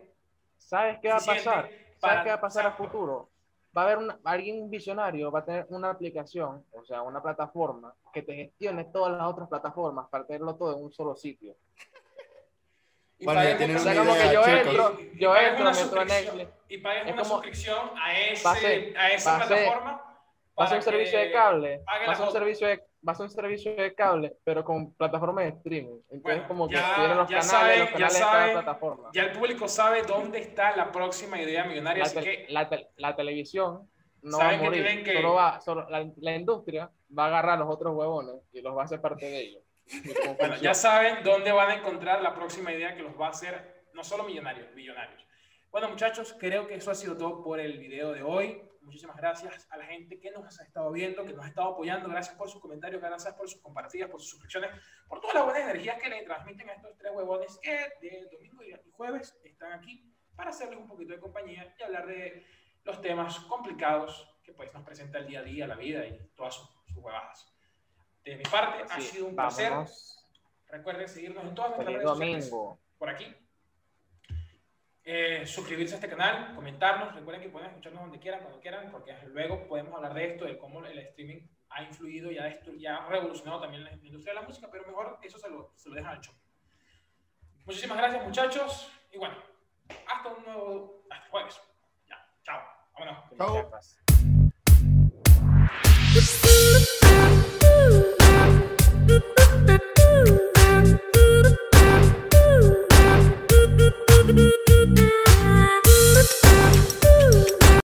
¿Sabes 0.57 0.97
qué 1.01 1.09
va 1.09 1.17
a 1.17 1.19
pasar? 1.25 1.69
¿Sabes 1.97 1.99
para- 1.99 2.23
qué 2.23 2.29
va 2.29 2.35
a 2.35 2.41
pasar 2.41 2.65
a 2.65 2.69
o 2.69 2.71
sea, 2.71 2.77
futuro? 2.85 3.29
Va 3.77 3.81
a 3.81 3.85
haber 3.85 3.97
una- 3.97 4.19
alguien 4.23 4.69
visionario, 4.69 5.31
va 5.31 5.39
a 5.39 5.45
tener 5.45 5.65
una 5.69 5.89
aplicación, 5.91 6.65
o 6.71 6.83
sea, 6.83 7.01
una 7.01 7.21
plataforma 7.21 7.93
que 8.11 8.21
te 8.21 8.33
gestione 8.35 8.85
todas 8.85 9.15
las 9.17 9.27
otras 9.27 9.49
plataformas 9.49 10.07
para 10.09 10.25
tenerlo 10.25 10.55
todo 10.55 10.75
en 10.77 10.83
un 10.83 10.91
solo 10.91 11.15
sitio. 11.15 11.55
Y 13.19 13.25
Bueno, 13.25 13.41
ya 13.41 13.45
pagues 13.45 13.57
tienen 13.57 13.77
O 13.77 13.81
una 13.81 13.93
sea, 13.93 14.01
una 14.01 14.09
como 14.11 14.21
que 14.21 14.33
yo 14.33 14.41
chicos. 14.43 14.57
entro, 14.57 14.99
yo 15.15 15.35
entro, 15.37 16.05
Netflix, 16.05 16.49
y 16.67 16.77
pagues 16.79 17.01
Es 17.05 17.13
una 17.13 17.21
como- 17.21 17.33
suscripción 17.35 17.89
a, 18.01 18.19
ese, 18.19 18.93
a 18.97 19.09
esa 19.11 19.37
plataforma. 19.37 19.91
va 20.59 20.65
a 20.65 20.75
un 20.75 20.81
servicio 20.81 21.19
de 21.19 21.31
cable, 21.31 21.81
pague 21.85 22.07
va 22.07 22.13
a 22.13 22.23
un 22.23 22.31
servicio 22.31 22.67
de, 22.67 22.83
a 23.05 23.21
un 23.21 23.29
servicio 23.29 23.75
de 23.75 23.93
cable, 23.95 24.35
pero 24.43 24.63
con 24.63 24.93
plataformas 24.95 25.45
de 25.45 25.49
streaming. 25.51 25.99
Entonces, 26.09 26.21
Bueno, 26.21 26.47
como 26.47 26.67
que 26.67 26.75
ya- 26.75 26.95
tienen 26.95 27.17
los 27.17 27.29
ya 27.29 27.39
canales, 27.39 27.51
saben, 27.51 27.79
los 27.79 27.87
ya 27.89 27.93
canales 27.93 28.13
de 28.13 28.19
cada 28.19 28.31
saben. 28.33 28.53
plataforma. 28.53 29.09
Ya 29.13 29.23
el 29.23 29.31
público 29.31 29.67
sabe 29.67 30.01
dónde 30.03 30.39
está 30.39 30.75
la 30.75 30.91
próxima 30.91 31.39
idea 31.41 31.63
millonaria, 31.65 32.03
La, 32.03 32.09
así 32.09 32.19
que 32.19 32.45
la 32.49 32.69
la 32.97 33.15
televisión 33.15 33.89
no 34.21 34.37
va 34.37 34.49
a 34.49 34.57
morir, 34.57 35.03
que- 35.03 35.13
solo 35.15 35.33
va, 35.33 35.59
solo, 35.61 35.89
la, 35.89 36.09
la 36.17 36.35
industria 36.35 36.89
va 37.17 37.25
a 37.25 37.27
agarrar 37.27 37.51
a 37.55 37.57
los 37.63 37.69
otros 37.69 37.93
huevones 37.95 38.35
y 38.53 38.61
los 38.61 38.75
va 38.75 38.81
a 38.81 38.85
hacer 38.85 38.99
parte 39.01 39.25
de 39.25 39.39
ellos. 39.39 39.62
Bueno, 40.37 40.55
ya 40.57 40.73
saben 40.73 41.23
dónde 41.23 41.51
van 41.51 41.71
a 41.71 41.75
encontrar 41.75 42.21
la 42.21 42.33
próxima 42.33 42.71
idea 42.71 42.95
que 42.95 43.03
los 43.03 43.19
va 43.19 43.27
a 43.27 43.31
hacer 43.31 43.85
no 43.93 44.03
solo 44.03 44.23
millonarios, 44.23 44.73
millonarios. 44.73 45.25
Bueno, 45.71 45.89
muchachos, 45.89 46.35
creo 46.39 46.67
que 46.67 46.75
eso 46.75 46.91
ha 46.91 46.95
sido 46.95 47.17
todo 47.17 47.43
por 47.43 47.59
el 47.59 47.77
video 47.79 48.11
de 48.11 48.21
hoy. 48.23 48.61
Muchísimas 48.81 49.15
gracias 49.15 49.67
a 49.71 49.77
la 49.77 49.85
gente 49.85 50.19
que 50.19 50.29
nos 50.29 50.59
ha 50.59 50.63
estado 50.63 50.91
viendo, 50.91 51.25
que 51.25 51.33
nos 51.33 51.45
ha 51.45 51.47
estado 51.47 51.69
apoyando. 51.69 52.09
Gracias 52.09 52.35
por 52.35 52.49
sus 52.49 52.61
comentarios, 52.61 53.01
gracias 53.01 53.33
por 53.33 53.49
sus 53.49 53.61
compartidas, 53.61 54.09
por 54.09 54.19
sus 54.19 54.31
suscripciones, 54.31 54.71
por 55.07 55.21
todas 55.21 55.35
las 55.35 55.45
buenas 55.45 55.63
energías 55.63 56.01
que 56.01 56.09
le 56.09 56.23
transmiten 56.23 56.69
a 56.69 56.73
estos 56.73 56.97
tres 56.97 57.11
huevones 57.13 57.57
que 57.61 57.71
de 58.01 58.27
domingo 58.31 58.63
y 58.63 58.73
jueves 58.91 59.39
están 59.43 59.73
aquí 59.73 60.13
para 60.35 60.49
hacerles 60.49 60.77
un 60.77 60.87
poquito 60.87 61.13
de 61.13 61.19
compañía 61.19 61.73
y 61.79 61.83
hablar 61.83 62.07
de 62.07 62.45
los 62.83 63.01
temas 63.01 63.39
complicados 63.41 64.29
que 64.43 64.53
pues 64.53 64.73
nos 64.73 64.83
presenta 64.83 65.19
el 65.19 65.27
día 65.27 65.39
a 65.39 65.43
día, 65.43 65.67
la 65.67 65.75
vida 65.75 66.05
y 66.05 66.19
todas 66.35 66.55
sus, 66.55 66.69
sus 66.85 66.97
huevadas. 66.97 67.52
De 68.23 68.37
mi 68.37 68.43
parte, 68.43 68.83
ha 68.89 69.01
sido 69.01 69.27
un 69.27 69.35
placer. 69.35 69.73
Recuerden 70.69 71.07
seguirnos 71.07 71.43
en 71.43 71.55
todas 71.55 71.71
nuestras 71.71 71.93
redes 71.93 72.09
sociales 72.09 72.49
domingo. 72.49 72.79
por 72.97 73.09
aquí. 73.09 73.35
Eh, 75.05 75.45
suscribirse 75.45 75.95
a 75.95 75.97
este 75.97 76.09
canal, 76.09 76.55
comentarnos. 76.55 77.13
Recuerden 77.13 77.43
que 77.43 77.49
pueden 77.49 77.69
escucharnos 77.69 78.03
donde 78.03 78.19
quieran, 78.19 78.41
cuando 78.41 78.61
quieran, 78.61 78.89
porque 78.89 79.13
luego 79.27 79.67
podemos 79.67 79.93
hablar 79.95 80.13
de 80.13 80.31
esto, 80.31 80.45
de 80.45 80.57
cómo 80.57 80.85
el 80.85 80.97
streaming 80.97 81.41
ha 81.69 81.83
influido 81.83 82.31
y 82.31 82.37
ha, 82.37 82.59
y 82.77 82.85
ha 82.85 83.05
revolucionado 83.07 83.61
también 83.61 83.83
la 83.83 83.91
industria 83.91 84.33
de 84.33 84.39
la 84.39 84.47
música, 84.47 84.69
pero 84.71 84.87
mejor 84.87 85.19
eso 85.21 85.37
se 85.37 85.49
lo, 85.49 85.73
se 85.75 85.89
lo 85.89 85.95
dejan 85.95 86.13
al 86.13 86.21
show. 86.21 86.33
Muchísimas 87.65 87.97
gracias, 87.97 88.23
muchachos. 88.23 88.91
Y 89.11 89.17
bueno, 89.17 89.35
hasta 90.07 90.29
un 90.29 90.45
nuevo 90.45 91.03
hasta 91.09 91.29
jueves. 91.29 91.61
Ya, 92.07 92.25
chao. 92.43 92.61
Vámonos. 92.93 93.71
Chao. 96.93 97.02
Thank 97.85 98.15
you. 104.39 104.62